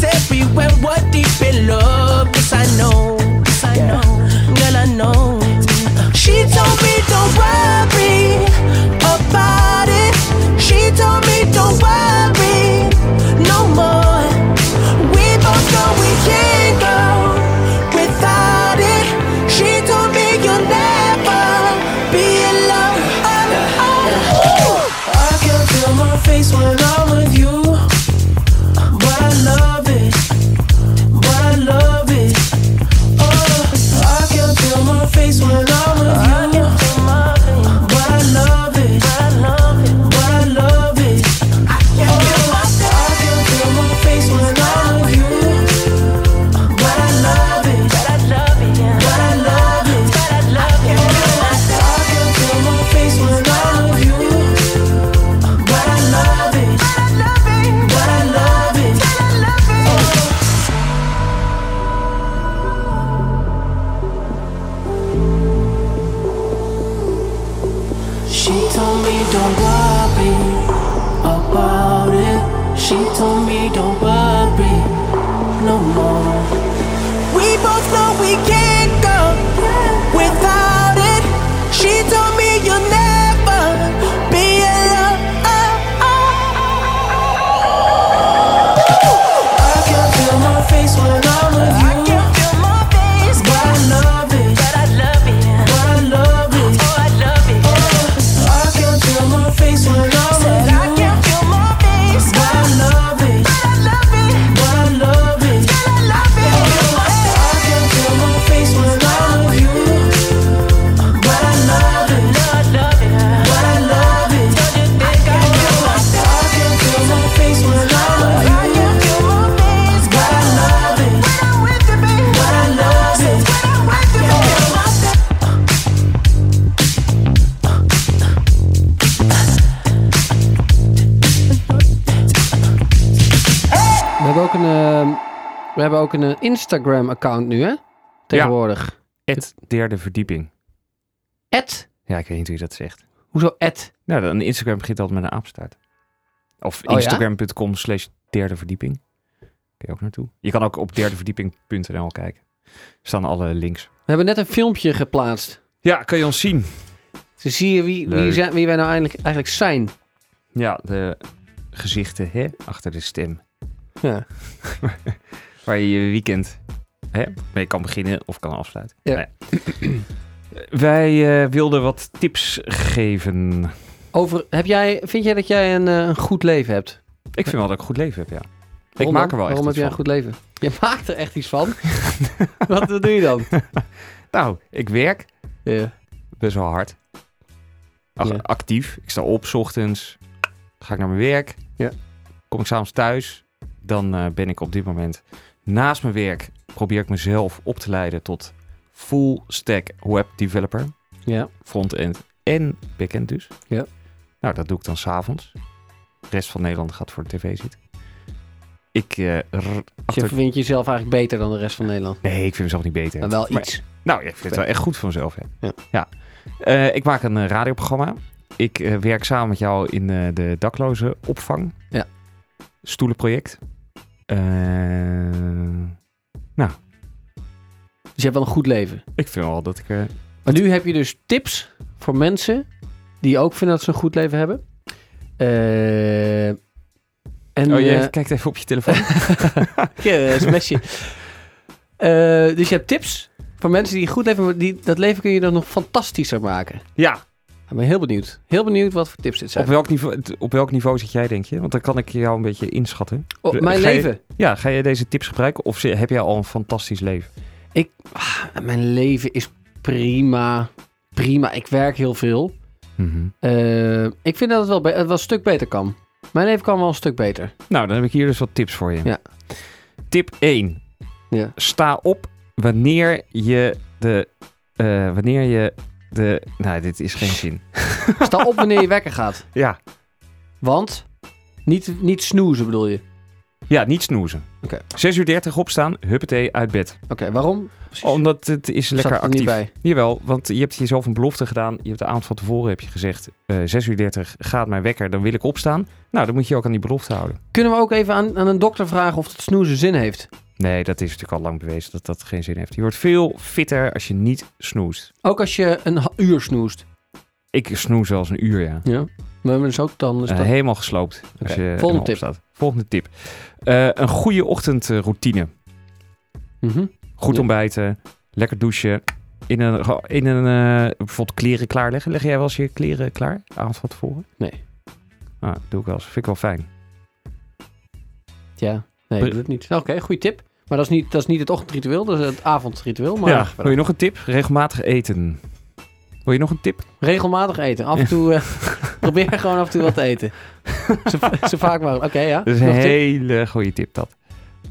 ook 136.06 136.12
een 136.12 136.22
eh, 136.22 136.36
Instagram-account 136.40 137.46
nu, 137.46 137.62
hè? 137.62 137.74
Tegenwoordig. 138.26 139.00
Het 139.24 139.54
derde 139.66 139.98
verdieping. 139.98 140.50
Ed? 141.48 141.88
Ja, 142.04 142.18
ik 142.18 142.26
weet 142.26 142.38
niet 142.38 142.46
hoe 142.46 142.56
je 142.56 142.62
dat 142.62 142.74
zegt. 142.74 143.04
Hoezo 143.28 143.54
Ed? 143.58 143.92
Nou, 144.04 144.22
dan 144.22 144.40
Instagram 144.40 144.78
begint 144.78 145.00
altijd 145.00 145.20
met 145.20 145.30
een 145.30 145.36
apenstaart. 145.36 145.76
Of 146.58 146.82
Oh 146.84 146.94
instagram.com 146.94 147.74
slash 147.74 148.06
derde 148.30 148.56
verdieping. 148.56 149.00
Kun 149.38 149.48
je 149.78 149.92
ook 149.92 150.00
naartoe. 150.00 150.28
Je 150.40 150.50
kan 150.50 150.62
ook 150.62 150.76
op 150.76 150.94
derdeverdieping.nl 150.94 152.06
kijken. 152.06 152.42
Er 152.64 152.70
staan 153.02 153.24
alle 153.24 153.54
links. 153.54 153.82
We 153.82 153.90
hebben 154.04 154.26
net 154.26 154.38
een 154.38 154.46
filmpje 154.46 154.94
geplaatst. 154.94 155.62
Ja, 155.80 156.02
kan 156.02 156.18
je 156.18 156.24
ons 156.26 156.40
zien. 156.40 156.64
Dus 157.42 157.56
zie 157.56 157.74
je 157.74 157.82
wie, 157.82 158.08
wie, 158.08 158.32
zijn, 158.32 158.52
wie 158.52 158.66
wij 158.66 158.76
nou 158.76 158.88
eigenlijk, 158.88 159.14
eigenlijk 159.14 159.54
zijn. 159.54 159.88
Ja, 160.52 160.80
de 160.82 161.18
gezichten 161.70 162.30
hè, 162.32 162.46
achter 162.64 162.90
de 162.90 163.00
stem. 163.00 163.40
Ja. 164.00 164.26
Waar 165.66 165.78
je 165.78 165.90
je 165.90 166.10
weekend 166.10 166.58
hè, 167.10 167.24
mee 167.54 167.66
kan 167.66 167.82
beginnen 167.82 168.20
of 168.24 168.38
kan 168.38 168.50
afsluiten. 168.56 168.96
Ja. 169.02 169.14
Nou 169.14 169.26
ja. 169.80 169.88
Wij 170.70 171.42
eh, 171.44 171.50
wilden 171.50 171.82
wat 171.82 172.08
tips 172.18 172.60
geven. 172.64 173.70
Over, 174.10 174.44
heb 174.50 174.66
jij, 174.66 175.00
vind 175.04 175.24
jij 175.24 175.34
dat 175.34 175.46
jij 175.46 175.74
een, 175.74 175.88
eh, 175.88 175.94
een 175.98 176.16
goed 176.16 176.42
leven 176.42 176.74
hebt? 176.74 177.02
Ik 177.34 177.44
vind 177.44 177.50
wel 177.56 177.62
dat 177.62 177.72
ik 177.72 177.78
een 177.78 177.84
goed 177.86 177.96
leven 177.96 178.22
heb, 178.28 178.30
ja. 178.30 178.40
ik 179.04 179.10
maak 179.10 179.30
er 179.30 179.36
wel 179.36 179.48
echt 179.48 179.56
Waarom 179.58 179.66
heb 179.66 179.66
iets 179.66 179.76
jij 179.76 179.84
een 179.84 179.90
van. 179.90 179.98
goed 179.98 180.06
leven? 180.06 180.34
Je 180.54 180.70
maakt 180.80 181.08
er 181.08 181.14
echt 181.16 181.34
iets 181.36 181.48
van? 181.48 181.72
wat, 182.68 182.88
wat 182.88 183.02
doe 183.02 183.10
je 183.10 183.20
dan? 183.20 183.44
Nou, 184.30 184.56
ik 184.70 184.88
werk 184.88 185.24
Ja. 185.64 185.92
best 186.38 186.54
wel 186.54 186.64
hard. 186.64 186.96
Ach, 188.14 188.28
Ja. 188.28 188.36
Actief. 188.42 188.98
Ik 189.02 189.10
sta 189.10 189.22
op 189.22 189.44
's 189.46 189.54
ochtends. 189.54 190.18
Ga 190.78 190.92
ik 190.92 190.98
naar 190.98 191.08
mijn 191.08 191.20
werk. 191.20 191.54
Ja. 191.76 191.90
Kom 192.48 192.60
ik 192.60 192.66
s'avonds 192.66 192.90
thuis. 192.92 193.44
Dan 193.80 194.14
eh, 194.14 194.26
ben 194.34 194.48
ik 194.48 194.60
op 194.60 194.72
dit 194.72 194.84
moment 194.84 195.22
naast 195.66 196.02
mijn 196.02 196.14
werk. 196.14 196.48
Probeer 196.74 197.00
ik 197.00 197.08
mezelf 197.08 197.60
op 197.62 197.78
te 197.78 197.90
leiden 197.90 198.22
tot 198.22 198.52
full 198.92 199.40
stack 199.48 199.88
web 200.00 200.26
developer. 200.36 200.84
ja. 201.24 201.48
Frontend 201.64 202.24
en 202.42 202.78
backend 202.96 203.28
dus. 203.28 203.48
Ja. 203.66 203.84
Nou, 204.40 204.54
dat 204.54 204.68
doe 204.68 204.78
ik 204.78 204.84
dan 204.84 204.96
s'avonds. 204.96 205.52
De 206.20 206.26
rest 206.30 206.50
van 206.50 206.60
Nederland 206.60 206.92
gaat 206.92 207.10
voor 207.10 207.22
de 207.22 207.36
tv 207.36 207.58
zitten. 207.58 207.80
Ik, 208.92 209.14
Dus 209.16 210.14
je 210.14 210.26
vindt 210.28 210.54
jezelf 210.54 210.86
eigenlijk 210.86 211.16
beter 211.16 211.38
dan 211.38 211.50
de 211.52 211.58
rest 211.58 211.76
van 211.76 211.86
Nederland. 211.86 212.22
Nee, 212.22 212.36
ik 212.46 212.54
vind 212.54 212.58
mezelf 212.58 212.84
niet 212.84 212.92
beter. 212.92 213.20
Maar 213.20 213.28
wel 213.28 213.46
Maar- 213.50 213.60
iets. 213.62 213.82
nou, 214.02 214.22
ja, 214.22 214.28
ik 214.28 214.34
vind 214.36 214.44
het 214.44 214.56
wel 214.56 214.64
echt 214.64 214.78
goed 214.80 214.96
van 214.96 215.08
mezelf. 215.08 215.36
Ja. 215.36 215.46
Ja. 215.60 215.72
ja. 215.90 216.08
Eh, 216.58 216.94
ik 216.94 217.04
maak 217.04 217.22
een 217.22 217.36
eh, 217.36 217.46
radioprogramma. 217.46 218.14
Ik 218.56 218.78
werk 219.00 219.24
samen 219.24 219.48
met 219.48 219.58
jou 219.58 219.88
in 219.90 220.06
de 220.34 220.56
dakloze 220.58 221.16
opvang. 221.26 221.72
Ja. 221.90 222.06
Stoelenproject. 222.82 223.58
Eh, 224.26 224.36
Dus 228.14 228.24
je 228.24 228.30
hebt 228.30 228.34
wel 228.34 228.42
een 228.46 228.52
goed 228.52 228.66
leven. 228.66 229.02
ik 229.14 229.28
vind 229.28 229.44
wel 229.44 229.62
dat 229.62 229.78
ik... 229.78 229.88
eh, 229.88 230.00
Maar 230.42 230.54
nu 230.54 230.70
heb 230.70 230.84
je 230.84 230.92
dus 230.92 231.18
tips 231.26 231.70
voor 231.98 232.16
mensen 232.16 232.66
die 233.20 233.38
ook 233.38 233.52
vinden 233.52 233.76
dat 233.76 233.84
ze 233.84 233.92
een 233.92 233.98
goed 233.98 234.14
leven 234.14 234.38
hebben. 234.38 234.66
Eh, 235.36 236.48
en, 236.48 237.74
oh, 237.74 237.80
je 237.80 238.08
kijkt 238.10 238.30
even 238.30 238.46
op 238.50 238.56
je 238.56 238.64
telefoon. 238.64 238.94
Ja, 240.02 240.14
een 240.14 240.40
sms'je. 240.40 240.80
Dus 242.54 242.68
je 242.68 242.74
hebt 242.74 242.88
tips 242.88 243.30
voor 243.58 243.70
mensen 243.70 243.94
die 243.94 244.06
een 244.06 244.12
goed 244.12 244.24
leven 244.24 244.44
hebben. 244.44 244.60
Die, 244.60 244.80
dat 244.84 244.98
leven 244.98 245.22
kun 245.22 245.30
je 245.30 245.40
dan 245.40 245.52
nog 245.52 245.66
fantastischer 245.66 246.40
maken. 246.40 246.80
ja, 246.94 247.24
Ik 247.70 247.76
ben 247.76 247.86
heel 247.86 247.98
benieuwd. 247.98 248.40
Heel 248.46 248.64
benieuwd 248.64 248.92
wat 248.92 249.08
voor 249.08 249.22
tips 249.22 249.38
dit 249.38 249.50
zijn. 249.50 249.64
op 249.64 249.70
welk, 249.70 249.88
niveau, 249.88 250.22
op 250.38 250.52
welk 250.52 250.70
niveau 250.70 250.98
zit 250.98 251.12
jij, 251.12 251.28
denk 251.28 251.44
je? 251.44 251.60
Want 251.60 251.72
dan 251.72 251.80
kan 251.80 251.98
ik 251.98 252.08
jou 252.08 252.36
een 252.36 252.42
beetje 252.42 252.68
inschatten. 252.68 253.26
Oh, 253.40 253.52
mijn 253.60 253.80
Ga 253.80 253.88
je- 253.88 253.94
leven. 253.94 254.20
Ja, 254.36 254.54
ga 254.54 254.68
je 254.68 254.82
deze 254.82 255.08
tips 255.08 255.26
gebruiken? 255.28 255.64
Of 255.64 255.82
heb 255.82 256.10
jij 256.10 256.20
al 256.20 256.36
een 256.36 256.44
fantastisch 256.44 257.00
leven? 257.00 257.30
Ah, 258.12 258.44
mijn 258.62 258.92
leven 258.92 259.32
is 259.32 259.50
prima. 259.80 260.68
Prima. 261.14 261.52
Ik 261.52 261.66
werk 261.66 261.96
heel 261.96 262.14
veel. 262.14 262.52
Eh, 263.40 264.04
ik 264.04 264.36
vind 264.36 264.50
dat 264.50 264.58
het 264.58 264.68
wel, 264.68 264.82
het 264.82 264.94
wel 264.94 265.10
een 265.10 265.18
stuk 265.18 265.42
beter 265.42 265.66
kan. 265.66 265.94
Mijn 266.32 266.46
leven 266.46 266.64
kan 266.64 266.78
wel 266.78 266.88
een 266.88 266.94
stuk 266.94 267.16
beter. 267.16 267.54
Nou, 267.68 267.86
dan 267.86 267.96
heb 267.96 268.04
ik 268.04 268.12
hier 268.12 268.26
dus 268.26 268.38
wat 268.38 268.48
tips 268.52 268.74
voor 268.74 268.92
je. 268.92 269.00
Ja. 269.04 269.18
Tip 270.08 270.30
1. 270.38 270.82
Ja. 271.30 271.52
Sta 271.56 271.98
op 272.02 272.26
wanneer 272.54 273.22
je 273.28 273.76
de... 273.98 274.28
eh, 274.76 275.14
wanneer 275.14 275.42
je 275.42 275.72
de... 276.10 276.42
Nou, 276.58 276.80
dit 276.80 277.00
is 277.00 277.14
geen 277.14 277.28
zin. 277.28 277.60
Sta 278.20 278.44
op 278.44 278.54
wanneer 278.56 278.80
je 278.80 278.88
wekker 278.88 279.12
gaat. 279.12 279.46
Ja. 279.52 279.78
Want 280.58 281.06
niet, 281.64 281.92
niet 282.00 282.22
snoezen 282.22 282.64
bedoel 282.64 282.86
je. 282.86 283.00
Ja, 283.68 283.84
niet 283.84 284.02
snoezen. 284.02 284.44
Oké. 284.62 284.78
6 284.96 285.16
uur 285.16 285.24
30 285.24 285.56
opstaan, 285.56 285.96
huppatee, 286.06 286.52
uit 286.52 286.70
bed. 286.70 286.98
Oké, 287.08 287.32
waarom? 287.32 287.68
Precies. 287.86 288.04
Omdat 288.04 288.46
het 288.46 288.68
is 288.68 288.90
lekker 288.90 289.12
er 289.12 289.22
niet 289.22 289.24
actief. 289.24 289.44
bij. 289.44 289.70
Jawel, 289.82 290.20
want 290.24 290.48
je 290.48 290.58
hebt 290.58 290.74
jezelf 290.74 291.06
een 291.06 291.12
belofte 291.14 291.46
gedaan. 291.46 291.78
Je 291.82 291.88
hebt 291.88 291.98
de 291.98 292.06
avond 292.06 292.24
van 292.24 292.36
tevoren 292.36 292.68
heb 292.68 292.80
je 292.80 292.88
gezegd... 292.88 293.28
eh 293.46 293.56
6 293.64 293.86
uur 293.86 293.96
30 293.96 294.34
gaat 294.38 294.68
mijn 294.68 294.82
wekker, 294.82 295.10
dan 295.10 295.22
wil 295.22 295.32
ik 295.32 295.42
opstaan. 295.42 295.88
Nou, 296.10 296.26
dan 296.26 296.34
moet 296.34 296.48
je 296.48 296.56
ook 296.56 296.64
aan 296.64 296.70
die 296.70 296.80
belofte 296.80 297.14
houden. 297.14 297.40
Kunnen 297.50 297.72
we 297.72 297.78
ook 297.78 297.92
even 297.92 298.14
aan, 298.14 298.38
aan 298.38 298.46
een 298.46 298.58
dokter 298.58 298.88
vragen 298.88 299.18
of 299.18 299.32
het 299.32 299.40
snoezen 299.42 299.76
zin 299.76 299.94
heeft? 299.94 300.28
Nee, 300.56 300.84
dat 300.84 301.00
is 301.00 301.10
natuurlijk 301.10 301.32
al 301.32 301.40
lang 301.48 301.58
bewezen 301.58 301.92
dat 301.92 302.06
dat 302.06 302.22
geen 302.22 302.44
zin 302.44 302.56
heeft. 302.56 302.74
Je 302.74 302.80
wordt 302.80 302.96
veel 302.96 303.34
fitter 303.38 303.92
als 303.92 304.08
je 304.08 304.14
niet 304.14 304.52
snoest. 304.58 305.12
Ook 305.22 305.40
als 305.40 305.56
je 305.56 305.78
een 305.84 306.02
uur 306.16 306.40
snoest. 306.40 306.86
Ik 307.50 307.68
snoes 307.76 308.08
wel 308.08 308.18
eens 308.18 308.30
een 308.30 308.44
uur, 308.44 308.60
ja. 308.60 308.80
Ja. 308.84 309.04
We 309.40 309.50
hebben 309.52 309.68
dus 309.68 309.80
ook 309.80 309.90
dan... 309.96 310.28
Eh, 310.28 310.40
helemaal 310.40 310.74
gesloopt. 310.74 311.20
Als 311.42 311.50
Oké, 311.52 311.62
je 311.62 311.78
volgende 311.78 312.04
tip. 312.04 312.16
Staat. 312.16 312.40
Volgende 312.52 312.88
tip. 312.88 313.08
Eh, 313.58 313.88
een 313.92 314.08
goede 314.08 314.44
ochtendroutine. 314.44 315.48
Mhm. 316.60 316.86
Goed 317.14 317.34
Ja. 317.34 317.40
ontbijten. 317.40 317.98
Lekker 318.30 318.58
douchen. 318.58 319.02
In 319.46 319.60
een, 319.60 320.00
in 320.06 320.26
een 320.26 320.46
eh, 320.86 320.96
bijvoorbeeld 320.96 321.34
kleren 321.38 321.66
klaarleggen. 321.66 322.12
Leg 322.12 322.22
jij 322.22 322.34
wel 322.34 322.42
eens 322.42 322.56
je 322.56 322.68
kleren 322.68 323.12
klaar? 323.12 323.42
Avond 323.54 323.76
van 323.76 323.88
tevoren? 323.88 324.26
Nee. 324.36 324.64
Ah, 325.40 325.54
doe 325.68 325.80
ik 325.80 325.86
wel 325.86 325.94
eens. 325.94 326.04
Vind 326.04 326.16
ik 326.16 326.26
wel 326.26 326.34
fijn. 326.34 326.66
Ja. 328.56 328.84
Nee, 329.08 329.22
ik 329.24 329.30
doe 329.30 329.38
het 329.38 329.48
niet. 329.48 329.66
Oké, 329.70 330.00
goede 330.00 330.20
tip. 330.20 330.42
Maar 330.68 330.78
dat 330.78 330.86
is, 330.86 330.92
niet, 330.92 331.10
dat 331.10 331.20
is 331.20 331.26
niet 331.26 331.40
het 331.40 331.50
ochtendritueel, 331.50 332.04
dat 332.04 332.18
is 332.20 332.26
het 332.26 332.44
avondritueel. 332.44 333.16
Maar 333.16 333.30
ja. 333.30 333.46
Wil 333.56 333.70
je 333.70 333.76
nog 333.76 333.88
een 333.88 333.96
tip? 333.96 334.18
Regelmatig 334.26 334.82
eten. 334.82 335.40
Wil 336.24 336.32
je 336.32 336.38
nog 336.38 336.50
een 336.50 336.60
tip? 336.60 336.82
regelmatig 336.98 337.58
eten. 337.58 337.84
Af 337.84 337.98
en 337.98 338.06
toe... 338.06 338.34
eh, 338.34 338.42
probeer 339.00 339.38
gewoon 339.38 339.58
af 339.58 339.66
en 339.66 339.72
toe 339.72 339.82
wat 339.82 339.94
te 339.94 340.02
eten. 340.02 340.32
zo, 341.10 341.18
zo 341.48 341.56
vaak 341.56 341.80
mogelijk. 341.80 342.04
Oké, 342.04 342.20
ja. 342.20 342.42
Dat 342.42 342.54
is 342.54 342.60
een 342.60 342.72
tip? 342.72 342.82
hele 342.82 343.46
goede 343.46 343.72
tip 343.72 343.94
dat. 343.94 344.16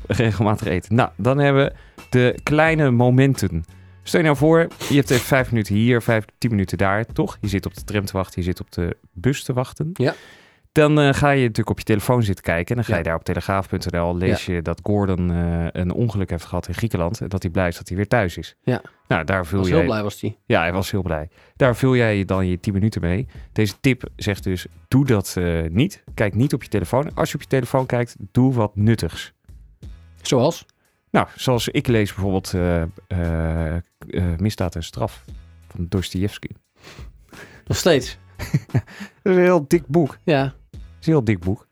Regelmatig 0.07 0.67
eten. 0.67 0.95
Nou, 0.95 1.09
dan 1.17 1.37
hebben 1.37 1.65
we 1.65 1.73
de 2.09 2.39
kleine 2.43 2.91
momenten. 2.91 3.65
Stel 4.03 4.19
je 4.19 4.25
nou 4.25 4.37
voor, 4.37 4.67
je 4.89 4.95
hebt 4.95 5.09
even 5.09 5.25
vijf 5.25 5.51
minuten 5.51 5.75
hier, 5.75 6.01
vijf, 6.01 6.25
tien 6.37 6.49
minuten 6.49 6.77
daar, 6.77 7.05
toch? 7.05 7.37
Je 7.41 7.47
zit 7.47 7.65
op 7.65 7.73
de 7.73 7.83
tram 7.83 8.05
te 8.05 8.13
wachten, 8.13 8.41
je 8.41 8.47
zit 8.47 8.59
op 8.59 8.71
de 8.71 8.97
bus 9.13 9.43
te 9.43 9.53
wachten. 9.53 9.89
Ja. 9.93 10.13
Dan 10.75 10.99
eh, 10.99 11.13
ga 11.13 11.29
je 11.29 11.41
natuurlijk 11.41 11.69
op 11.69 11.77
je 11.77 11.83
telefoon 11.83 12.23
zitten 12.23 12.43
kijken. 12.43 12.69
En 12.69 12.75
dan 12.75 12.83
ga 12.83 12.91
je 12.91 12.97
Ja. 12.97 13.03
daar 13.03 13.15
op 13.15 13.23
telegraaf.nl 13.23 14.17
lees 14.17 14.45
je 14.45 14.61
dat 14.61 14.79
Gordon 14.83 15.31
eh, 15.31 15.65
een 15.71 15.91
ongeluk 15.91 16.29
heeft 16.29 16.45
gehad 16.45 16.67
in 16.67 16.73
Griekenland. 16.73 17.21
En 17.21 17.27
dat 17.27 17.41
hij 17.41 17.51
blij 17.51 17.67
is 17.67 17.77
dat 17.77 17.87
hij 17.87 17.97
weer 17.97 18.07
thuis 18.07 18.37
is. 18.37 18.55
Ja. 18.63 18.81
Nou, 19.07 19.23
daar 19.23 19.45
vul 19.45 19.59
was 19.59 19.67
jij... 19.67 19.77
heel 19.77 19.85
blij 19.85 20.03
was 20.03 20.19
die. 20.19 20.37
Ja, 20.45 20.59
hij 20.61 20.73
was 20.73 20.91
heel 20.91 21.01
blij. 21.01 21.29
Daar 21.55 21.75
vul 21.75 21.95
jij 21.95 22.25
dan 22.25 22.47
je 22.47 22.59
10 22.59 22.73
minuten 22.73 23.01
mee. 23.01 23.27
Deze 23.51 23.73
tip 23.79 24.03
zegt 24.15 24.43
dus, 24.43 24.65
doe 24.87 25.05
dat 25.05 25.35
eh, 25.37 25.61
niet. 25.69 26.03
Kijk 26.13 26.33
niet 26.33 26.53
op 26.53 26.63
je 26.63 26.69
telefoon. 26.69 27.13
Als 27.13 27.29
je 27.29 27.35
op 27.35 27.41
je 27.41 27.47
telefoon 27.47 27.85
kijkt, 27.85 28.15
doe 28.31 28.53
wat 28.53 28.75
nuttigs. 28.75 29.33
Zoals? 30.21 30.65
Nou, 31.11 31.27
zoals 31.35 31.67
ik 31.67 31.87
lees 31.87 32.13
bijvoorbeeld 32.13 32.53
Misdaad 34.37 34.75
en 34.75 34.83
Straf 34.83 35.23
van 35.67 35.85
Dostoevsky. 35.89 36.49
Nog 37.65 37.77
steeds. 37.77 38.17
Dat 39.23 39.33
is 39.33 39.35
een 39.35 39.41
heel 39.43 39.67
dik 39.67 39.87
boek. 39.87 40.17
Ja. 40.23 40.53
Is 41.05 41.11
een 41.11 41.17
heel 41.17 41.23
dik 41.35 41.39
boek. 41.39 41.67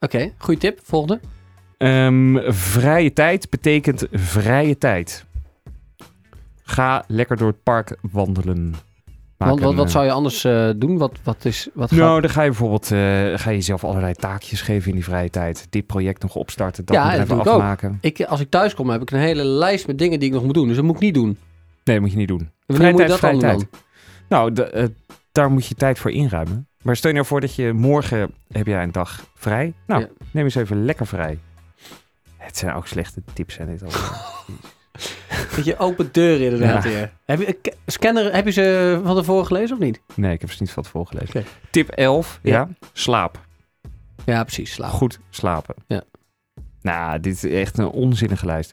Oké, 0.00 0.32
goede 0.38 0.60
tip. 0.60 0.80
Volgende. 0.82 1.20
Ehm, 1.78 2.52
vrije 2.52 3.12
tijd 3.12 3.50
betekent 3.50 4.06
vrije 4.12 4.78
tijd. 4.78 5.24
Ga 6.62 7.04
lekker 7.06 7.36
door 7.36 7.48
het 7.48 7.62
park 7.62 7.96
wandelen. 8.12 8.74
Want 9.36 9.60
wat, 9.60 9.74
wat 9.74 9.86
eh, 9.86 9.92
zou 9.92 10.04
je 10.04 10.10
anders 10.12 10.44
eh, 10.44 10.70
doen? 10.76 10.98
Wat, 10.98 11.18
wat 11.22 11.44
is... 11.44 11.68
Wat 11.74 11.90
Nou, 11.90 12.12
gaat- 12.12 12.22
dan 12.22 12.30
ga 12.30 12.42
je 12.42 12.48
bijvoorbeeld 12.48 12.84
eh, 12.84 12.98
ga 13.38 13.50
je 13.50 13.56
jezelf 13.56 13.84
allerlei 13.84 14.14
taakjes 14.14 14.60
geven 14.60 14.88
in 14.88 14.94
die 14.94 15.04
vrije 15.04 15.30
tijd. 15.30 15.66
Dit 15.70 15.86
project 15.86 16.22
nog 16.22 16.34
opstarten, 16.34 16.84
dat 16.84 16.96
Ja, 16.96 17.04
dat 17.04 17.14
even 17.14 17.28
doe 17.28 17.40
ik 17.40 17.46
ook. 17.46 17.52
afmaken. 17.54 17.98
ik, 18.00 18.22
als 18.22 18.40
ik 18.40 18.50
thuis 18.50 18.74
kom, 18.74 18.90
heb 18.90 19.02
ik 19.02 19.10
een 19.10 19.18
hele 19.18 19.44
lijst 19.44 19.86
met 19.86 19.98
dingen 19.98 20.18
die 20.18 20.28
ik 20.28 20.34
nog 20.34 20.44
moet 20.44 20.54
doen. 20.54 20.66
Dus 20.66 20.76
dat 20.76 20.84
moet 20.84 20.94
ik 20.94 21.00
niet 21.00 21.14
doen. 21.14 21.26
Nee, 21.84 21.94
dat 21.96 22.00
moet 22.00 22.10
je 22.10 22.16
niet 22.16 22.28
doen. 22.28 22.40
En 22.40 22.50
wanneer 22.66 22.90
moet 22.92 23.00
je 23.00 23.06
dat 23.06 23.18
vrije 23.18 23.38
dan 23.38 23.50
doen 23.58 23.68
dan? 24.28 24.52
Nou, 24.52 24.68
daar 25.32 25.50
moet 25.50 25.66
je 25.66 25.74
tijd 25.74 25.98
voor 25.98 26.10
inruimen. 26.10 26.68
Maar 26.82 26.96
stel 26.96 27.10
je 27.10 27.16
nou 27.16 27.28
voor 27.28 27.40
dat 27.40 27.54
je 27.54 27.72
morgen 27.72 28.34
heb 28.52 28.66
jij 28.66 28.82
een 28.82 28.92
dag 28.92 29.24
vrij. 29.34 29.72
Nou, 29.86 30.00
Ja. 30.00 30.08
neem 30.30 30.44
eens 30.44 30.54
even 30.54 30.84
lekker 30.84 31.06
vrij. 31.06 31.38
Het 32.36 32.56
zijn 32.56 32.74
ook 32.74 32.86
slechte 32.86 33.22
tips, 33.32 33.54
zijn 33.54 33.68
dit 33.68 33.82
al. 33.82 33.90
Dat 35.56 35.64
je 35.64 35.78
open 35.78 36.08
deuren 36.12 36.44
inderdaad 36.52 36.82
Ja. 36.84 36.88
weer. 36.90 37.12
Heb 37.24 37.40
je, 37.40 37.72
scanner, 37.86 38.34
heb 38.34 38.44
je 38.44 38.50
ze 38.50 39.00
van 39.04 39.16
tevoren 39.16 39.46
gelezen 39.46 39.76
of 39.76 39.82
niet? 39.82 40.00
nee, 40.14 40.32
ik 40.32 40.40
heb 40.40 40.50
ze 40.52 40.56
niet 40.62 40.70
van 40.70 40.82
tevoren 40.82 41.06
gelezen. 41.08 41.44
Tip 41.70 41.88
11, 41.88 42.38
ja. 42.42 42.52
Ja. 42.52 42.68
Slaap. 42.92 43.40
Ja, 44.24 44.42
precies. 44.42 44.72
Slaap. 44.72 44.90
Goed 44.90 45.18
slapen. 45.30 45.74
Ja. 45.86 46.02
Nou, 46.82 47.20
dit 47.20 47.34
is 47.44 47.50
echt 47.50 47.78
een 47.78 47.86
onzinnige 47.88 48.46
lijst. 48.46 48.72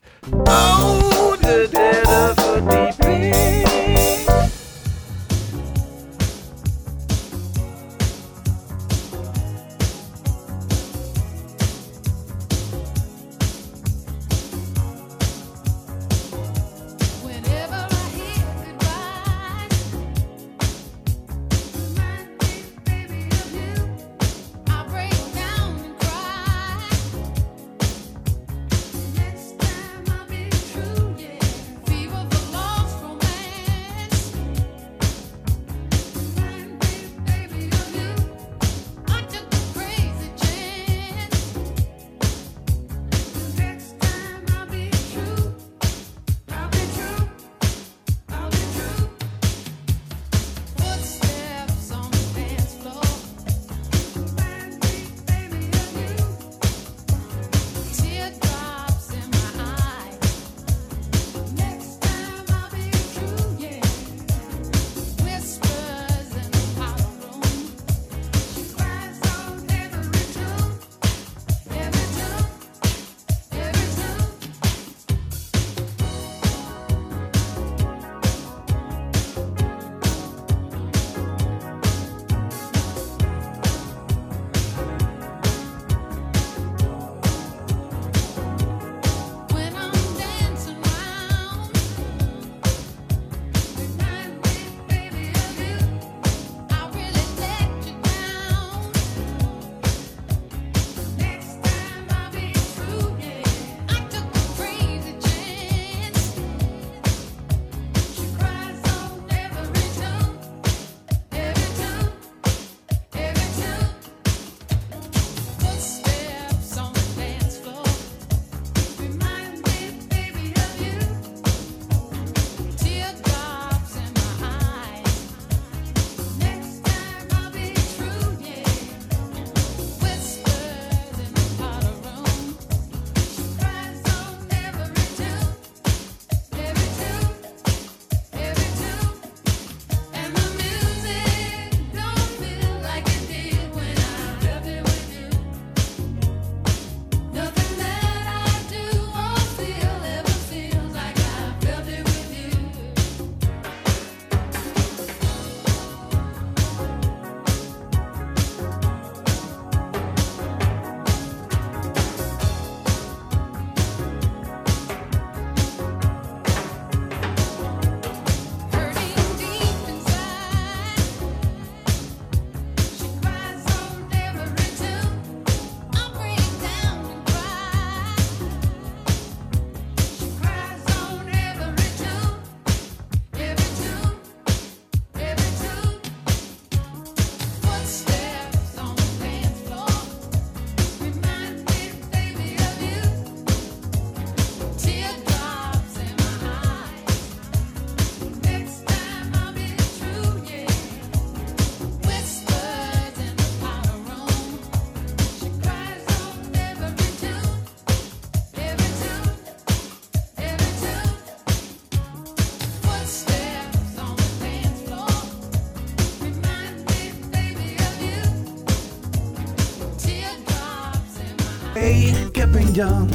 Jan. 222.74 223.10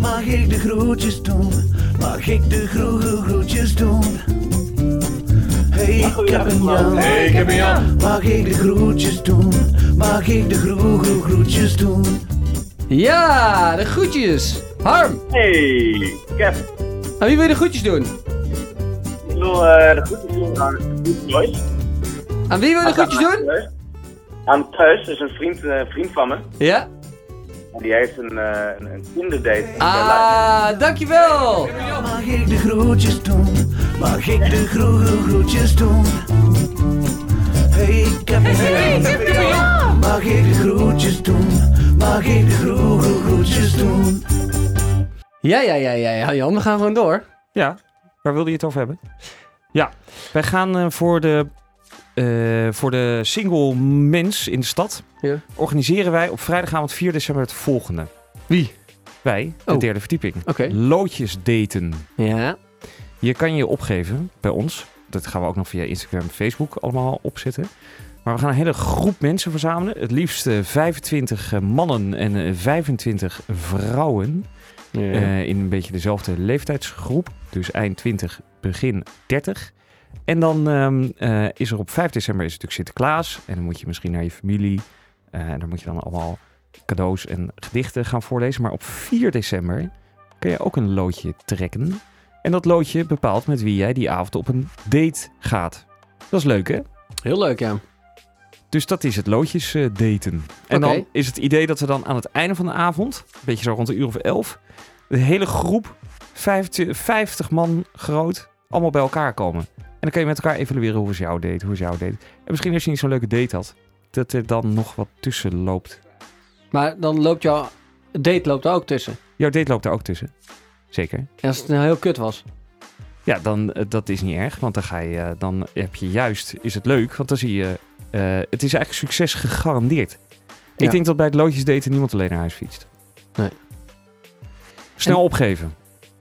Mag 0.00 0.20
ik 0.20 0.50
de 0.50 0.58
groetjes 0.58 1.22
doen? 1.22 1.50
Mag 2.00 2.26
ik 2.28 2.50
de 2.50 2.66
groege 2.66 3.16
groetjes 3.22 3.74
doen? 3.74 4.02
Hey, 5.70 5.94
ik 6.24 6.28
heb 6.28 6.50
een 6.50 6.62
Jan. 6.62 6.96
Hey, 6.98 7.26
ik 7.26 7.32
heb 7.32 7.48
een 7.48 7.54
Jan. 7.54 7.96
Mag 8.00 8.22
ik 8.22 8.44
de 8.44 8.54
groetjes 8.54 9.22
doen? 9.22 9.52
Mag 9.96 10.28
ik 10.28 10.48
de 10.48 10.54
groege 10.54 11.20
groetjes 11.22 11.76
doen? 11.76 12.04
Ja, 12.88 13.76
de 13.76 13.84
groetjes. 13.84 14.62
Harm, 14.82 15.20
Hey, 15.30 16.12
Kev. 16.36 16.56
aan 17.18 17.26
wie 17.28 17.36
wil 17.36 17.42
je 17.42 17.48
de 17.48 17.54
groetjes 17.54 17.82
doen? 17.82 18.02
Ik 19.28 19.34
wil 19.38 19.66
eh, 19.66 19.94
de 19.94 20.00
groetjes 20.04 20.32
doen 20.34 20.60
aan 20.60 20.78
Joyce. 21.26 21.60
Aan 22.48 22.60
wie 22.60 22.74
wil 22.74 22.80
je 22.80 22.86
de 22.86 22.92
groetjes 22.92 23.18
doen? 23.18 23.68
Aan 24.44 24.70
Thuis, 24.70 25.06
dat 25.06 25.14
is 25.14 25.20
een 25.20 25.28
vriend, 25.28 25.64
eh, 25.64 25.80
vriend 25.88 26.08
van 26.12 26.28
me. 26.28 26.36
Ja. 26.58 26.88
Die 27.82 27.92
heeft 27.92 28.18
een, 28.18 28.38
eh 28.38 28.68
een, 28.78 28.86
een 28.86 29.04
Tinder-date. 29.14 29.64
Ah, 29.78 30.78
dankjewel. 30.78 31.68
Mag 32.02 32.20
ik 32.20 32.48
de 32.48 32.56
groetjes 32.58 33.22
doen? 33.22 33.74
Mag 34.00 34.26
ik 34.28 34.50
de 34.50 34.66
groege 34.66 35.22
groetjes 35.22 35.76
doen? 35.76 36.04
Hey, 37.70 38.00
ik 38.20 38.28
heb 38.28 38.44
een 38.44 39.48
Jan. 39.48 39.98
Mag 39.98 40.20
ik 40.20 40.44
de 40.44 40.54
groetjes 40.54 41.22
doen? 41.22 41.46
Mag 41.98 42.24
ik 42.24 42.46
de 42.48 42.54
groege 42.54 43.22
groetjes 43.24 43.76
doen? 43.76 44.24
Ja, 45.40 45.60
ja, 45.60 45.74
ja, 45.74 45.92
ja, 45.92 46.10
ja, 46.10 46.34
Jan, 46.34 46.54
we 46.54 46.60
gaan 46.60 46.76
gewoon 46.76 46.94
door. 46.94 47.22
Ja, 47.52 47.76
waar 48.22 48.34
wilde 48.34 48.48
je 48.48 48.56
het 48.56 48.64
over 48.64 48.78
hebben? 48.78 49.00
Ja, 49.72 49.90
wij 50.32 50.42
gaan 50.42 50.78
eh, 50.78 50.86
voor, 50.88 51.20
de, 51.20 51.46
eh, 52.14 52.24
voor 52.70 52.90
de 52.90 53.20
single 53.22 53.74
mens 53.74 54.48
in 54.48 54.60
de 54.60 54.66
stad. 54.66 55.02
Ja. 55.20 55.40
Organiseren 55.54 56.12
wij 56.12 56.28
op 56.28 56.40
vrijdagavond 56.40 56.92
4 56.92 57.12
december 57.12 57.42
het 57.42 57.52
volgende. 57.52 58.06
Wie? 58.46 58.72
Wij, 59.22 59.52
de 59.64 59.72
Oh. 59.72 59.78
derde 59.78 60.00
verdieping. 60.00 60.34
Oké. 60.44 60.68
Loodjes 60.72 61.36
daten. 61.42 61.92
Ja. 62.16 62.56
Je 63.18 63.34
kan 63.34 63.54
je 63.56 63.66
opgeven 63.66 64.30
bij 64.40 64.50
ons. 64.50 64.86
Dat 65.10 65.26
gaan 65.26 65.40
we 65.40 65.46
ook 65.46 65.56
nog 65.56 65.68
via 65.68 65.82
Instagram 65.82 66.20
en 66.20 66.28
Facebook 66.28 66.74
allemaal 66.74 67.18
opzetten. 67.22 67.66
Maar 68.24 68.34
we 68.34 68.40
gaan 68.40 68.48
een 68.48 68.54
hele 68.56 68.72
groep 68.72 69.20
mensen 69.20 69.50
verzamelen. 69.50 69.98
Het 69.98 70.10
liefst 70.10 70.46
eh, 70.46 70.58
25 70.62 71.60
mannen 71.60 72.14
en 72.14 72.36
eh, 72.36 72.52
25 72.54 73.40
vrouwen. 73.50 74.44
Eh, 74.92 75.42
in 75.44 75.58
een 75.60 75.68
beetje 75.68 75.92
dezelfde 75.92 76.38
leeftijdsgroep. 76.38 77.28
Dus 77.50 77.70
eind 77.70 77.96
20, 77.96 78.40
begin 78.60 79.04
30. 79.26 79.72
En 80.24 80.40
dan 80.40 80.68
ehm, 80.68 81.08
eh, 81.16 81.48
is 81.54 81.70
er 81.70 81.78
op 81.78 81.90
5 81.90 82.10
december 82.10 82.44
is 82.44 82.50
natuurlijk 82.50 82.76
Sinterklaas. 82.76 83.40
En 83.46 83.54
dan 83.54 83.64
moet 83.64 83.80
je 83.80 83.86
misschien 83.86 84.12
naar 84.12 84.22
je 84.22 84.30
familie. 84.30 84.80
Eh, 85.30 85.40
en 85.40 85.60
dan 85.60 85.68
moet 85.68 85.80
je 85.80 85.86
dan 85.86 86.00
allemaal 86.00 86.38
cadeaus 86.86 87.26
en 87.26 87.50
gedichten 87.54 88.04
gaan 88.04 88.22
voorlezen. 88.22 88.62
Maar 88.62 88.72
op 88.72 88.82
4 88.82 89.30
december 89.30 89.90
kun 90.38 90.50
je 90.50 90.58
ook 90.58 90.76
een 90.76 90.94
loodje 90.94 91.34
trekken. 91.44 92.00
En 92.42 92.50
dat 92.50 92.64
loodje 92.64 93.04
bepaalt 93.04 93.46
met 93.46 93.62
wie 93.62 93.76
jij 93.76 93.92
die 93.92 94.10
avond 94.10 94.34
op 94.34 94.48
een 94.48 94.68
date 94.88 95.28
gaat. 95.38 95.86
Dat 96.28 96.40
is 96.40 96.46
leuk, 96.46 96.68
hè? 96.68 96.78
Heel 97.22 97.38
leuk, 97.38 97.58
ja. 97.58 97.78
Dus 98.68 98.86
dat 98.86 99.04
is 99.04 99.16
het 99.16 99.26
loodjes 99.26 99.74
eh, 99.74 99.86
daten. 99.92 100.44
En 100.66 100.80
dan 100.80 101.06
is 101.12 101.26
het 101.26 101.36
idee 101.36 101.66
dat 101.66 101.80
we 101.80 101.86
dan 101.86 102.06
aan 102.06 102.16
het 102.16 102.24
einde 102.24 102.54
van 102.54 102.66
de 102.66 102.72
avond, 102.72 103.24
een 103.32 103.40
beetje 103.44 103.62
zo 103.64 103.72
rond 103.72 103.86
de 103.86 103.94
uur 103.94 104.06
of 104.06 104.16
elf, 104.16 104.58
de 105.08 105.18
hele 105.18 105.46
groep, 105.46 105.96
50, 106.32 106.96
50 106.96 107.50
man 107.50 107.84
groot, 107.92 108.48
allemaal 108.68 108.90
bij 108.90 109.00
elkaar 109.00 109.34
komen. 109.34 109.66
En 110.02 110.08
dan 110.08 110.10
kan 110.10 110.20
je 110.20 110.26
met 110.26 110.44
elkaar 110.44 110.58
evalueren 110.58 111.00
hoe 111.00 111.10
is 111.10 111.18
jouw 111.18 111.38
date, 111.38 111.64
hoe 111.64 111.74
is 111.74 111.80
jouw 111.80 111.90
date. 111.90 112.04
En 112.04 112.16
misschien 112.46 112.72
als 112.74 112.84
je 112.84 112.90
niet 112.90 112.98
zo'n 112.98 113.08
leuke 113.08 113.26
date 113.26 113.56
had, 113.56 113.74
dat 114.10 114.32
er 114.32 114.46
dan 114.46 114.74
nog 114.74 114.94
wat 114.94 115.08
tussen 115.20 115.54
loopt. 115.56 116.00
Maar 116.70 117.00
dan 117.00 117.20
loopt 117.20 117.42
jouw 117.42 117.68
date 118.12 118.48
loopt 118.48 118.64
er 118.64 118.72
ook 118.72 118.86
tussen. 118.86 119.16
Jouw 119.36 119.50
date 119.50 119.70
loopt 119.70 119.82
daar 119.82 119.92
ook 119.92 120.02
tussen. 120.02 120.32
Zeker. 120.88 121.18
En 121.18 121.48
als 121.48 121.58
het 121.58 121.68
nou 121.68 121.82
heel 121.84 121.96
kut 121.96 122.16
was. 122.16 122.44
Ja, 123.24 123.38
dan 123.38 123.72
eh, 123.72 123.84
dat 123.88 124.08
is 124.08 124.20
niet 124.20 124.36
erg, 124.36 124.56
want 124.58 124.74
dan 124.74 124.82
ga 124.82 124.98
je, 124.98 125.18
eh, 125.18 125.30
dan 125.38 125.66
heb 125.74 125.94
je 125.94 126.10
juist, 126.10 126.54
is 126.60 126.74
het 126.74 126.86
leuk, 126.86 127.16
want 127.16 127.28
dan 127.28 127.38
zie 127.38 127.52
je, 127.52 127.78
eh, 128.10 128.20
het 128.50 128.62
is 128.62 128.74
eigenlijk 128.74 128.92
succes 128.92 129.34
gegarandeerd. 129.34 130.18
Ik 130.76 130.90
denk 130.90 131.04
dat 131.04 131.16
bij 131.16 131.26
het 131.26 131.34
loodjes 131.34 131.64
daten 131.64 131.90
niemand 131.90 132.12
alleen 132.14 132.30
naar 132.30 132.38
huis 132.38 132.54
fietst. 132.54 132.86
Nee. 133.34 133.50
Snel 134.96 135.16
En- 135.16 135.22
opgeven. 135.22 135.74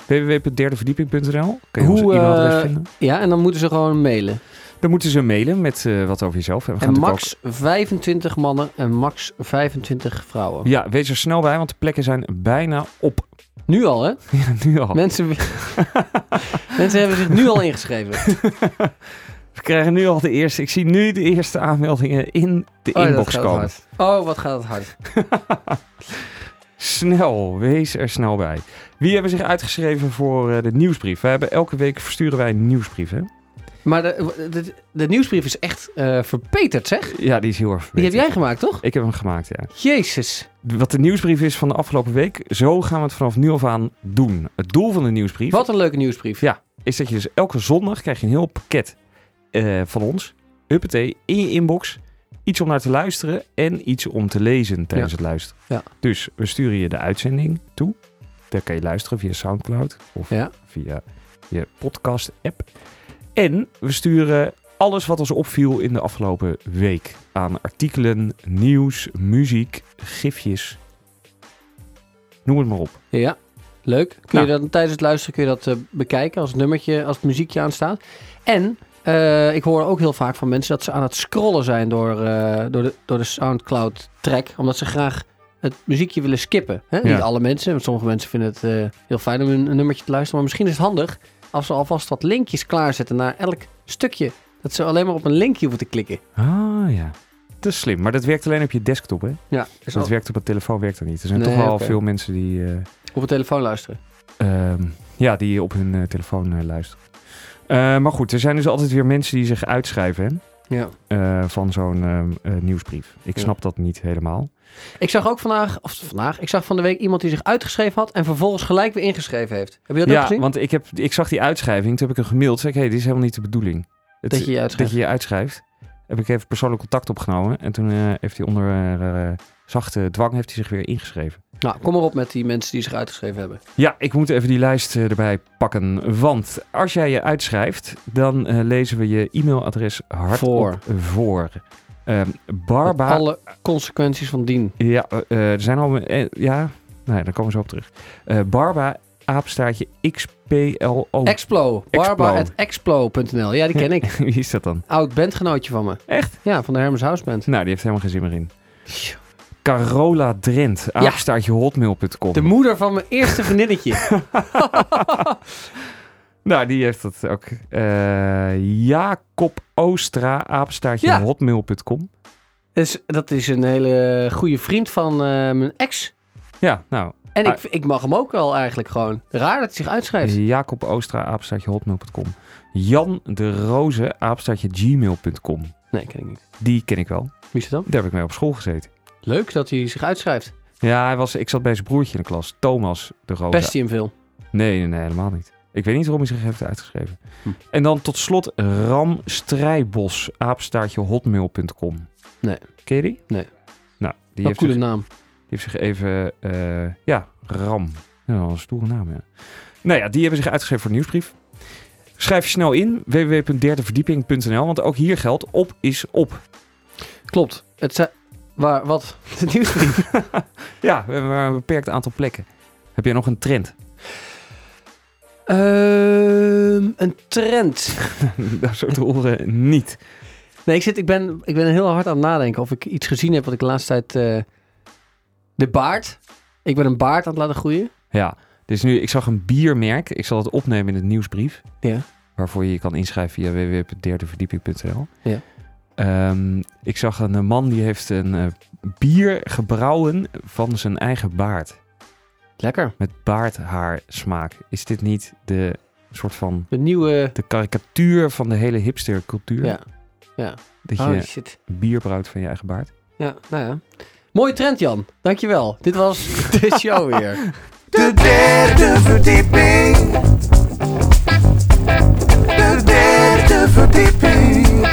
www.derdeverdieping.nl 0.05 1.59
Kun 1.71 1.81
je 1.81 1.87
Hoe, 1.87 2.03
onze 2.03 2.15
e-mailadres 2.17 2.53
eh, 2.53 2.61
vinden. 2.61 2.85
Ja, 2.97 3.19
en 3.19 3.29
dan 3.29 3.39
moeten 3.39 3.59
ze 3.59 3.67
gewoon 3.67 4.01
mailen. 4.01 4.39
Dan 4.79 4.89
moeten 4.89 5.09
ze 5.09 5.21
mailen 5.21 5.61
met 5.61 5.85
eh, 5.85 6.05
wat 6.05 6.23
over 6.23 6.35
jezelf. 6.35 6.67
En, 6.67 6.73
we 6.73 6.79
gaan 6.79 6.93
En 6.93 6.99
max 6.99 7.35
25 7.43 8.35
mannen 8.35 8.69
en 8.75 8.91
max 8.93 9.31
25 9.39 10.25
vrouwen. 10.27 10.69
Ja, 10.69 10.89
wees 10.89 11.09
er 11.09 11.17
snel 11.17 11.41
bij, 11.41 11.57
want 11.57 11.69
de 11.69 11.75
plekken 11.79 12.03
zijn 12.03 12.25
bijna 12.33 12.85
op. 12.99 13.27
Nu 13.65 13.85
al, 13.85 14.03
hè? 14.03 14.09
Ja, 14.37 14.53
nu 14.65 14.79
al. 14.79 14.93
Mensen, 14.93 15.27
mensen 16.77 16.99
hebben 16.99 17.17
zich 17.17 17.29
nu 17.29 17.47
al 17.47 17.61
ingeschreven. 17.61 18.11
We 19.53 19.61
krijgen 19.61 19.93
nu 19.93 20.07
al 20.07 20.19
de 20.19 20.29
eerste, 20.29 20.61
ik 20.61 20.69
zie 20.69 20.85
nu 20.85 21.11
de 21.11 21.21
eerste 21.21 21.59
aanmeldingen 21.59 22.31
in 22.31 22.65
de 22.83 22.93
Oh, 22.93 23.07
inbox 23.07 23.37
komen. 23.37 23.59
hard. 23.59 23.85
Oh, 23.97 24.25
wat 24.25 24.37
gaat 24.37 24.57
het 24.57 24.67
hard. 24.67 24.95
Snel, 26.83 27.57
wees 27.59 27.95
er 27.95 28.09
snel 28.09 28.35
bij. 28.35 28.57
Wie 28.99 29.13
hebben 29.13 29.31
zich 29.31 29.41
uitgeschreven 29.41 30.11
voor 30.11 30.51
eh, 30.51 30.63
de 30.63 30.71
nieuwsbrief? 30.71 31.21
We 31.21 31.27
hebben 31.27 31.51
elke 31.51 31.75
week 31.75 31.99
versturen 31.99 32.37
wij 32.37 32.49
een 32.49 32.67
nieuwsbrief, 32.67 33.09
hè? 33.09 33.19
Maar 33.81 34.01
de, 34.01 34.47
de, 34.51 34.73
de 34.91 35.07
nieuwsbrief 35.07 35.45
is 35.45 35.59
echt 35.59 35.91
eh, 35.95 36.23
verbeterd, 36.23 36.87
zeg. 36.87 37.11
Ja, 37.19 37.39
die 37.39 37.49
is 37.49 37.57
heel 37.57 37.71
erg 37.71 37.79
Die 37.79 37.87
heb 37.87 37.93
verbeterd. 37.93 38.23
jij 38.23 38.31
gemaakt, 38.31 38.59
toch? 38.59 38.77
Ik 38.81 38.93
heb 38.93 39.03
hem 39.03 39.11
gemaakt, 39.11 39.47
ja. 39.47 39.65
Jezus. 39.75 40.49
Wat 40.59 40.91
de 40.91 40.99
nieuwsbrief 40.99 41.41
is 41.41 41.57
van 41.57 41.67
de 41.67 41.73
afgelopen 41.73 42.13
week, 42.13 42.43
zo 42.47 42.81
gaan 42.81 42.97
we 42.97 43.05
het 43.05 43.13
vanaf 43.13 43.35
nu 43.35 43.49
af 43.49 43.63
aan 43.65 43.89
doen. 43.99 44.47
Het 44.55 44.69
doel 44.69 44.91
van 44.91 45.03
de 45.03 45.11
nieuwsbrief 45.11 45.51
Wat 45.51 45.69
een 45.69 45.75
leuke 45.77 45.97
nieuwsbrief. 45.97 46.41
Ja. 46.41 46.61
is 46.83 46.97
dat 46.97 47.07
je 47.07 47.15
dus 47.15 47.27
elke 47.33 47.59
zondag 47.59 48.01
krijg 48.01 48.19
je 48.19 48.25
een 48.25 48.31
heel 48.31 48.45
pakket 48.45 48.95
eh, 49.51 49.81
van 49.85 50.01
ons, 50.01 50.33
huppatee, 50.67 51.17
in 51.25 51.39
je 51.41 51.49
inbox. 51.49 51.99
Iets 52.43 52.61
om 52.61 52.67
naar 52.67 52.79
te 52.79 52.89
luisteren 52.89 53.43
en 53.53 53.89
iets 53.89 54.07
om 54.07 54.27
te 54.27 54.39
lezen 54.39 54.85
tijdens 54.85 55.11
Ja. 55.11 55.17
het 55.17 55.25
luisteren. 55.25 55.61
Ja. 55.67 55.83
Dus 55.99 56.29
we 56.35 56.45
sturen 56.45 56.77
je 56.77 56.89
de 56.89 56.97
uitzending 56.97 57.59
toe. 57.73 57.93
Daar 58.49 58.61
kan 58.61 58.75
je 58.75 58.81
luisteren 58.81 59.19
via 59.19 59.33
Soundcloud 59.33 59.97
of 60.11 60.29
Ja. 60.29 60.51
via 60.65 61.01
je 61.47 61.67
podcast-app. 61.77 62.63
En 63.33 63.67
we 63.79 63.91
sturen 63.91 64.53
alles 64.77 65.05
wat 65.05 65.19
ons 65.19 65.31
opviel 65.31 65.79
in 65.79 65.93
de 65.93 65.99
afgelopen 65.99 66.57
week. 66.71 67.15
Aan 67.31 67.61
artikelen, 67.61 68.33
nieuws, 68.45 69.07
muziek, 69.19 69.83
gifjes. 69.97 70.77
Noem 72.43 72.57
het 72.57 72.67
maar 72.67 72.77
op. 72.77 72.89
Ja, 73.09 73.37
leuk. 73.83 74.17
Kun 74.25 74.39
je 74.41 74.45
Nou. 74.47 74.59
dat 74.61 74.71
tijdens 74.71 74.91
het 74.93 75.01
luisteren 75.01 75.33
kun 75.35 75.43
je 75.43 75.49
dat 75.49 75.67
eh, 75.67 75.75
bekijken 75.89 76.41
als 76.41 76.49
het 76.49 76.59
nummertje, 76.59 77.05
als 77.05 77.15
het 77.15 77.25
muziekje 77.25 77.59
aanstaat. 77.61 78.01
En 78.43 78.77
eh, 79.03 79.55
ik 79.55 79.63
hoor 79.63 79.83
ook 79.85 79.99
heel 79.99 80.13
vaak 80.13 80.35
van 80.35 80.49
mensen 80.49 80.75
dat 80.75 80.83
ze 80.83 80.91
aan 80.91 81.01
het 81.03 81.15
scrollen 81.15 81.63
zijn 81.63 81.89
door, 81.89 82.25
eh, 82.25 82.65
door, 82.69 82.83
de, 82.83 82.93
door 83.05 83.17
de 83.17 83.23
Soundcloud 83.23 84.09
track, 84.21 84.47
omdat 84.57 84.77
ze 84.77 84.85
graag 84.85 85.23
het 85.59 85.73
muziekje 85.83 86.21
willen 86.21 86.39
skippen. 86.39 86.83
Hè? 86.89 86.97
Ja. 86.97 87.03
Niet 87.13 87.21
alle 87.21 87.39
mensen, 87.39 87.71
want 87.71 87.83
sommige 87.83 88.05
mensen 88.05 88.29
vinden 88.29 88.49
het 88.49 88.63
eh, 88.63 88.99
heel 89.07 89.17
fijn 89.17 89.41
om 89.41 89.49
een, 89.49 89.67
een 89.67 89.75
nummertje 89.75 90.05
te 90.05 90.11
luisteren. 90.11 90.35
Maar 90.35 90.43
misschien 90.43 90.67
is 90.67 90.77
het 90.77 90.85
handig 90.85 91.17
als 91.49 91.65
ze 91.65 91.73
alvast 91.73 92.09
wat 92.09 92.23
linkjes 92.23 92.65
klaarzetten 92.65 93.15
naar 93.15 93.35
elk 93.37 93.61
stukje. 93.85 94.31
Dat 94.61 94.73
ze 94.73 94.83
alleen 94.83 95.05
maar 95.05 95.15
op 95.15 95.25
een 95.25 95.31
linkje 95.31 95.65
hoeven 95.67 95.85
te 95.85 95.91
klikken. 95.91 96.19
Ah 96.35 96.45
ja. 96.95 97.11
Dat 97.59 97.71
is 97.71 97.79
slim. 97.79 98.01
Maar 98.01 98.11
dat 98.11 98.23
werkt 98.23 98.45
alleen 98.45 98.61
op 98.63 98.71
je 98.71 98.81
desktop, 98.81 99.21
hè? 99.21 99.31
Ja, 99.47 99.67
is 99.83 99.93
dat 99.93 100.03
al- 100.03 100.09
werkt 100.09 100.29
op 100.29 100.35
een 100.35 100.43
telefoon 100.43 100.79
werkt 100.79 100.99
dat 100.99 101.07
niet. 101.07 101.21
Er 101.21 101.27
zijn 101.27 101.39
Nee, 101.39 101.55
toch 101.55 101.65
wel 101.65 101.79
veel 101.79 101.99
mensen 101.99 102.33
die, 102.33 102.65
op 103.13 103.21
een 103.21 103.27
telefoon 103.27 103.61
luisteren. 103.61 103.99
ehm, 104.37 104.83
ja, 105.15 105.35
die 105.35 105.63
op 105.63 105.73
hun 105.73 106.05
telefoon 106.07 106.65
luisteren. 106.65 107.03
Eh, 107.71 107.97
maar 107.97 108.11
goed, 108.11 108.31
er 108.31 108.39
zijn 108.39 108.55
dus 108.55 108.67
altijd 108.67 108.91
weer 108.91 109.05
mensen 109.05 109.35
die 109.37 109.45
zich 109.45 109.65
uitschrijven 109.65 110.41
hè, 110.67 110.75
Ja. 110.75 110.89
eh, 111.07 111.49
van 111.49 111.71
zo'n 111.71 112.03
ehm, 112.03 112.31
eh, 112.41 112.61
nieuwsbrief. 112.61 113.15
Ik 113.23 113.35
Ja. 113.35 113.41
snap 113.41 113.61
dat 113.61 113.77
niet 113.77 114.01
helemaal. 114.01 114.49
Ik 114.99 115.09
zag 115.09 115.27
ook 115.27 115.39
vandaag, 115.39 115.77
of 115.81 115.93
vandaag, 116.07 116.39
ik 116.39 116.49
zag 116.49 116.65
van 116.65 116.75
de 116.75 116.81
week 116.81 116.99
iemand 116.99 117.21
die 117.21 117.29
zich 117.29 117.43
uitgeschreven 117.43 117.93
had 118.01 118.11
en 118.11 118.25
vervolgens 118.25 118.63
gelijk 118.63 118.93
weer 118.93 119.03
ingeschreven 119.03 119.55
heeft. 119.55 119.79
Heb 119.83 119.95
je 119.95 120.01
dat 120.01 120.11
ook 120.11 120.15
ja, 120.15 120.21
gezien? 120.21 120.39
want 120.41 120.55
ik, 120.57 120.71
heb, 120.71 120.85
ik 120.93 121.13
zag 121.13 121.27
die 121.29 121.41
uitschrijving. 121.41 121.97
Toen 121.97 122.07
heb 122.07 122.17
ik 122.17 122.23
hem 122.23 122.31
gemaild. 122.33 122.63
Ik, 122.63 122.73
hey, 122.73 122.83
dit 122.83 122.93
is 122.97 123.03
helemaal 123.03 123.23
niet 123.23 123.35
de 123.35 123.41
bedoeling. 123.41 123.87
Het- 124.21 124.31
Dat 124.31 124.45
je 124.45 124.51
je 124.51 124.59
uitschrijft. 124.59 124.77
Dat 124.91 124.99
je 124.99 125.05
je 125.05 125.11
uitschrijft. 125.11 125.61
Heb 126.11 126.19
ik 126.19 126.29
even 126.29 126.47
persoonlijk 126.47 126.81
contact 126.81 127.09
opgenomen. 127.09 127.57
En 127.57 127.71
toen 127.71 127.91
eh, 127.91 127.97
heeft 128.19 128.37
hij 128.37 128.45
onder 128.45 128.69
eh, 128.69 129.29
eh, 129.29 129.37
zachte 129.65 130.07
dwang 130.11 130.33
heeft 130.33 130.55
hij 130.55 130.63
zich 130.63 130.69
weer 130.69 130.87
ingeschreven. 130.87 131.43
Nou, 131.59 131.77
kom 131.81 131.93
maar 131.93 132.01
op 132.01 132.13
met 132.13 132.31
die 132.31 132.45
mensen 132.45 132.71
die 132.71 132.81
zich 132.81 132.93
uitgeschreven 132.93 133.39
hebben. 133.39 133.59
Ja, 133.75 133.95
ik 133.97 134.13
moet 134.13 134.29
even 134.29 134.47
die 134.47 134.59
lijst 134.59 134.95
erbij 134.95 135.39
pakken. 135.57 136.19
Want 136.19 136.59
als 136.71 136.93
jij 136.93 137.09
je 137.09 137.21
uitschrijft, 137.21 137.93
dan 138.03 138.61
lezen 138.61 138.97
we 138.97 139.07
je 139.07 139.29
e-mailadres 139.31 140.01
hardop 140.07 140.37
Voor. 140.37 140.79
voor. 140.97 141.49
Ehm, 142.03 142.27
Met 142.45 142.65
Barba. 142.65 143.09
alle 143.15 143.39
consequenties 143.61 144.29
van 144.29 144.45
dien. 144.45 144.71
Ja, 144.77 145.05
er 145.27 145.61
zijn 145.61 145.77
al. 145.77 145.99
ja, 146.29 146.69
nee, 147.05 147.23
daar 147.23 147.33
komen 147.33 147.45
we 147.45 147.51
zo 147.51 147.59
op 147.59 147.67
terug. 147.67 147.91
Barba, 148.49 148.97
apenstaartje 149.25 149.87
XPLO. 150.51 151.07
Explo. 151.23 151.83
Barba 151.89 152.37
at 152.37 152.51
explo.nl. 152.55 153.53
Ja, 153.53 153.67
die 153.67 153.75
ken 153.75 153.91
ik. 153.91 154.03
Wie 154.17 154.33
is 154.35 154.49
dat 154.49 154.63
dan? 154.63 154.83
Oud 154.87 155.13
bandgenootje 155.13 155.71
van 155.71 155.85
me. 155.85 155.95
Echt? 156.05 156.37
Ja, 156.41 156.63
van 156.63 156.73
de 156.73 156.79
Hermes 156.79 157.01
House 157.01 157.23
Band. 157.23 157.47
Nou, 157.47 157.59
die 157.61 157.69
heeft 157.69 157.83
helemaal 157.83 158.01
geen 158.01 158.11
zin 158.11 158.21
meer 158.21 158.33
in. 158.33 158.49
Carola 159.61 160.35
Drent, 160.39 160.87
apenstaartje 160.93 161.51
hotmail.com. 161.51 162.33
De 162.33 162.41
moeder 162.41 162.77
van 162.77 162.93
mijn 162.93 163.05
eerste 163.09 163.43
vriendinnetje. 163.43 163.95
Nou, 166.43 166.65
die 166.65 166.83
heeft 166.83 167.01
dat 167.01 167.27
ook. 167.27 167.43
Eh, 167.69 168.85
Jacob 168.87 169.59
Oostra, 169.73 170.47
apenstaartje 170.47 171.07
Ja. 171.07 171.21
hotmail.com. 171.21 172.09
dus 172.73 172.97
dat 173.05 173.31
is 173.31 173.47
een 173.47 173.63
hele 173.63 174.29
goede 174.33 174.57
vriend 174.57 174.89
van 174.89 175.11
eh, 175.13 175.19
mijn 175.51 175.73
ex. 175.77 176.13
Ja, 176.59 176.83
nou. 176.89 177.11
En 177.33 177.45
ik, 177.45 177.63
ik 177.63 177.85
mag 177.85 178.01
hem 178.01 178.15
ook 178.15 178.31
wel 178.31 178.55
eigenlijk 178.55 178.89
gewoon. 178.89 179.21
Raar 179.29 179.59
dat 179.59 179.67
hij 179.67 179.75
zich 179.75 179.87
uitschrijft. 179.87 180.35
Jacob 180.35 180.83
Oostra, 180.83 181.23
apenstaartje 181.23 181.69
hotmail.com. 181.69 182.25
Jan 182.73 183.19
de 183.23 183.65
Roze, 183.65 184.19
apenstaartje 184.19 184.69
gmail.com. 184.71 185.73
Nee, 185.91 186.07
ken 186.07 186.19
ik 186.19 186.25
niet. 186.25 186.47
Die 186.57 186.81
ken 186.85 186.97
ik 186.97 187.07
wel. 187.07 187.29
Wie 187.51 187.61
is 187.61 187.63
het 187.63 187.71
dan? 187.71 187.83
Daar 187.85 188.01
heb 188.01 188.05
ik 188.05 188.11
mee 188.11 188.23
op 188.23 188.31
school 188.31 188.51
gezeten. 188.51 188.91
Leuk 189.21 189.53
dat 189.53 189.69
hij 189.69 189.87
zich 189.87 190.03
uitschrijft. 190.03 190.53
Ja, 190.79 191.05
hij 191.05 191.17
was, 191.17 191.35
ik 191.35 191.49
zat 191.49 191.61
bij 191.61 191.73
zijn 191.73 191.85
broertje 191.85 192.17
in 192.17 192.21
de 192.23 192.27
klas. 192.27 192.55
Thomas 192.59 193.11
de 193.25 193.33
Roze. 193.33 193.49
Pest 193.49 193.71
hij 193.71 193.81
hem 193.81 193.89
veel. 193.89 194.11
Nee, 194.51 194.77
nee, 194.77 194.87
nee, 194.87 194.99
helemaal 194.99 195.29
niet. 195.29 195.53
Ik 195.73 195.85
weet 195.85 195.95
niet 195.95 196.05
waarom 196.05 196.25
hij 196.25 196.35
zich 196.35 196.43
heeft 196.45 196.63
uitgeschreven. 196.63 197.17
Hm. 197.43 197.49
En 197.71 197.83
dan 197.83 198.01
tot 198.01 198.17
slot 198.17 198.51
Ram 198.55 199.21
Strijbos, 199.25 200.29
apenstaartje 200.37 201.01
hotmail.com. 201.01 202.07
Nee. 202.39 202.57
Ken 202.83 202.95
je 202.95 203.01
die? 203.01 203.19
Nee. 203.27 203.47
Nou, 203.97 204.13
die 204.33 204.43
Wat 204.43 204.45
heeft, 204.45 204.57
coole 204.57 204.73
zich, 204.73 204.81
naam. 204.81 205.05
Heeft 205.57 205.63
zich 205.71 205.75
even... 205.75 206.31
eh, 206.39 206.93
ja, 207.05 207.27
Ram. 207.45 207.91
Een 208.25 208.57
stoere 208.57 208.87
naam, 208.87 209.09
ja. 209.09 209.21
Nou 209.81 209.99
ja, 209.99 210.09
die 210.09 210.21
hebben 210.21 210.39
zich 210.41 210.51
uitgeschreven 210.51 210.79
voor 210.83 210.89
de 210.91 210.95
nieuwsbrief. 210.97 211.33
Schrijf 212.15 212.43
je 212.43 212.49
snel 212.49 212.71
in, 212.71 213.03
www.derdeverdieping.nl, 213.05 214.65
want 214.65 214.81
ook 214.81 214.95
hier 214.95 215.17
geldt, 215.17 215.45
op 215.51 215.73
is 215.79 216.05
op. 216.11 216.39
Klopt. 217.25 217.63
Het 217.75 217.95
zei... 217.95 218.07
Waar, 218.53 218.85
wat? 218.85 219.17
De 219.39 219.45
nieuwsbrief. 219.53 220.11
Ja, 220.81 221.03
we 221.07 221.13
hebben 221.13 221.31
maar 221.31 221.47
een 221.47 221.53
beperkt 221.53 221.89
aantal 221.89 222.11
plekken. 222.15 222.45
Heb 222.93 223.05
jij 223.05 223.13
nog 223.13 223.25
een 223.25 223.37
trend? 223.37 223.73
Ehm, 225.45 226.87
een 226.95 227.15
trend. 227.27 227.97
dat 228.61 228.75
zo 228.75 228.87
te 228.87 229.01
horen 229.01 229.69
niet. 229.69 229.97
Nee, 230.63 230.75
ik, 230.75 230.83
zit, 230.83 230.97
ik, 230.97 231.05
ben, 231.05 231.41
ik 231.43 231.55
ben 231.55 231.67
heel 231.67 231.87
hard 231.87 232.07
aan 232.07 232.17
het 232.17 232.25
nadenken 232.25 232.61
of 232.61 232.71
ik 232.71 232.85
iets 232.85 233.07
gezien 233.07 233.33
heb 233.33 233.43
wat 233.43 233.53
ik 233.53 233.59
de 233.59 233.65
laatste 233.65 234.03
tijd... 234.05 234.15
eh, 234.15 234.53
de 235.61 235.67
baard. 235.67 236.19
Ik 236.63 236.75
ben 236.75 236.85
een 236.85 236.97
baard 236.97 237.25
aan 237.27 237.33
het 237.33 237.41
laten 237.41 237.55
groeien. 237.55 237.89
Ja, 238.09 238.37
dus 238.65 238.83
nu, 238.83 238.99
ik 238.99 239.09
zag 239.09 239.27
een 239.27 239.45
biermerk. 239.45 240.09
Ik 240.09 240.25
zal 240.25 240.37
het 240.37 240.49
opnemen 240.49 240.87
in 240.87 240.95
het 240.95 241.03
nieuwsbrief. 241.03 241.61
Ja. 241.79 241.97
Waarvoor 242.35 242.65
je 242.65 242.71
je 242.71 242.79
kan 242.79 242.95
inschrijven 242.95 243.33
via 243.43 243.51
www.derdeverdieping.nl. 243.51 245.07
Ja. 245.21 245.39
Ehm, 245.95 246.61
ik 246.83 246.97
zag 246.97 247.19
een 247.19 247.45
man 247.45 247.69
die 247.69 247.81
heeft 247.81 248.09
een 248.09 248.35
eh, 248.35 248.45
bier 248.97 249.39
gebrouwen 249.43 250.27
van 250.43 250.77
zijn 250.77 250.97
eigen 250.97 251.35
baard. 251.35 251.79
Lekker. 252.57 252.93
Met 252.97 253.09
baardhaarsmaak. 253.23 254.57
Is 254.69 254.85
dit 254.85 255.01
niet 255.01 255.33
de 255.45 255.75
soort 256.11 256.35
van 256.35 256.65
De 256.69 256.77
nieuwe... 256.77 257.29
de 257.33 257.41
karikatuur 257.47 258.29
van 258.29 258.49
de 258.49 258.55
hele 258.55 258.77
hipstercultuur? 258.77 259.65
Ja. 259.65 259.79
Ja. 260.35 260.53
Dat 260.83 260.99
Oh, 260.99 261.13
je 261.13 261.21
shit. 261.21 261.59
bier 261.65 261.99
brouwt 261.99 262.27
van 262.27 262.41
je 262.41 262.47
eigen 262.47 262.67
baard. 262.67 262.91
Ja, 263.17 263.35
nou 263.49 263.63
ja. 263.65 263.79
Mooie 264.31 264.53
trend, 264.53 264.79
Jan. 264.79 265.05
Dankjewel. 265.21 265.77
Dit 265.81 265.95
was 265.95 266.27
de 266.61 266.75
show 266.79 267.13
weer. 267.13 267.53
De 267.89 268.11
derde 268.15 268.99
verdieping. 269.01 269.97
De 272.45 272.81
derde 272.85 273.65
verdieping. 273.69 274.87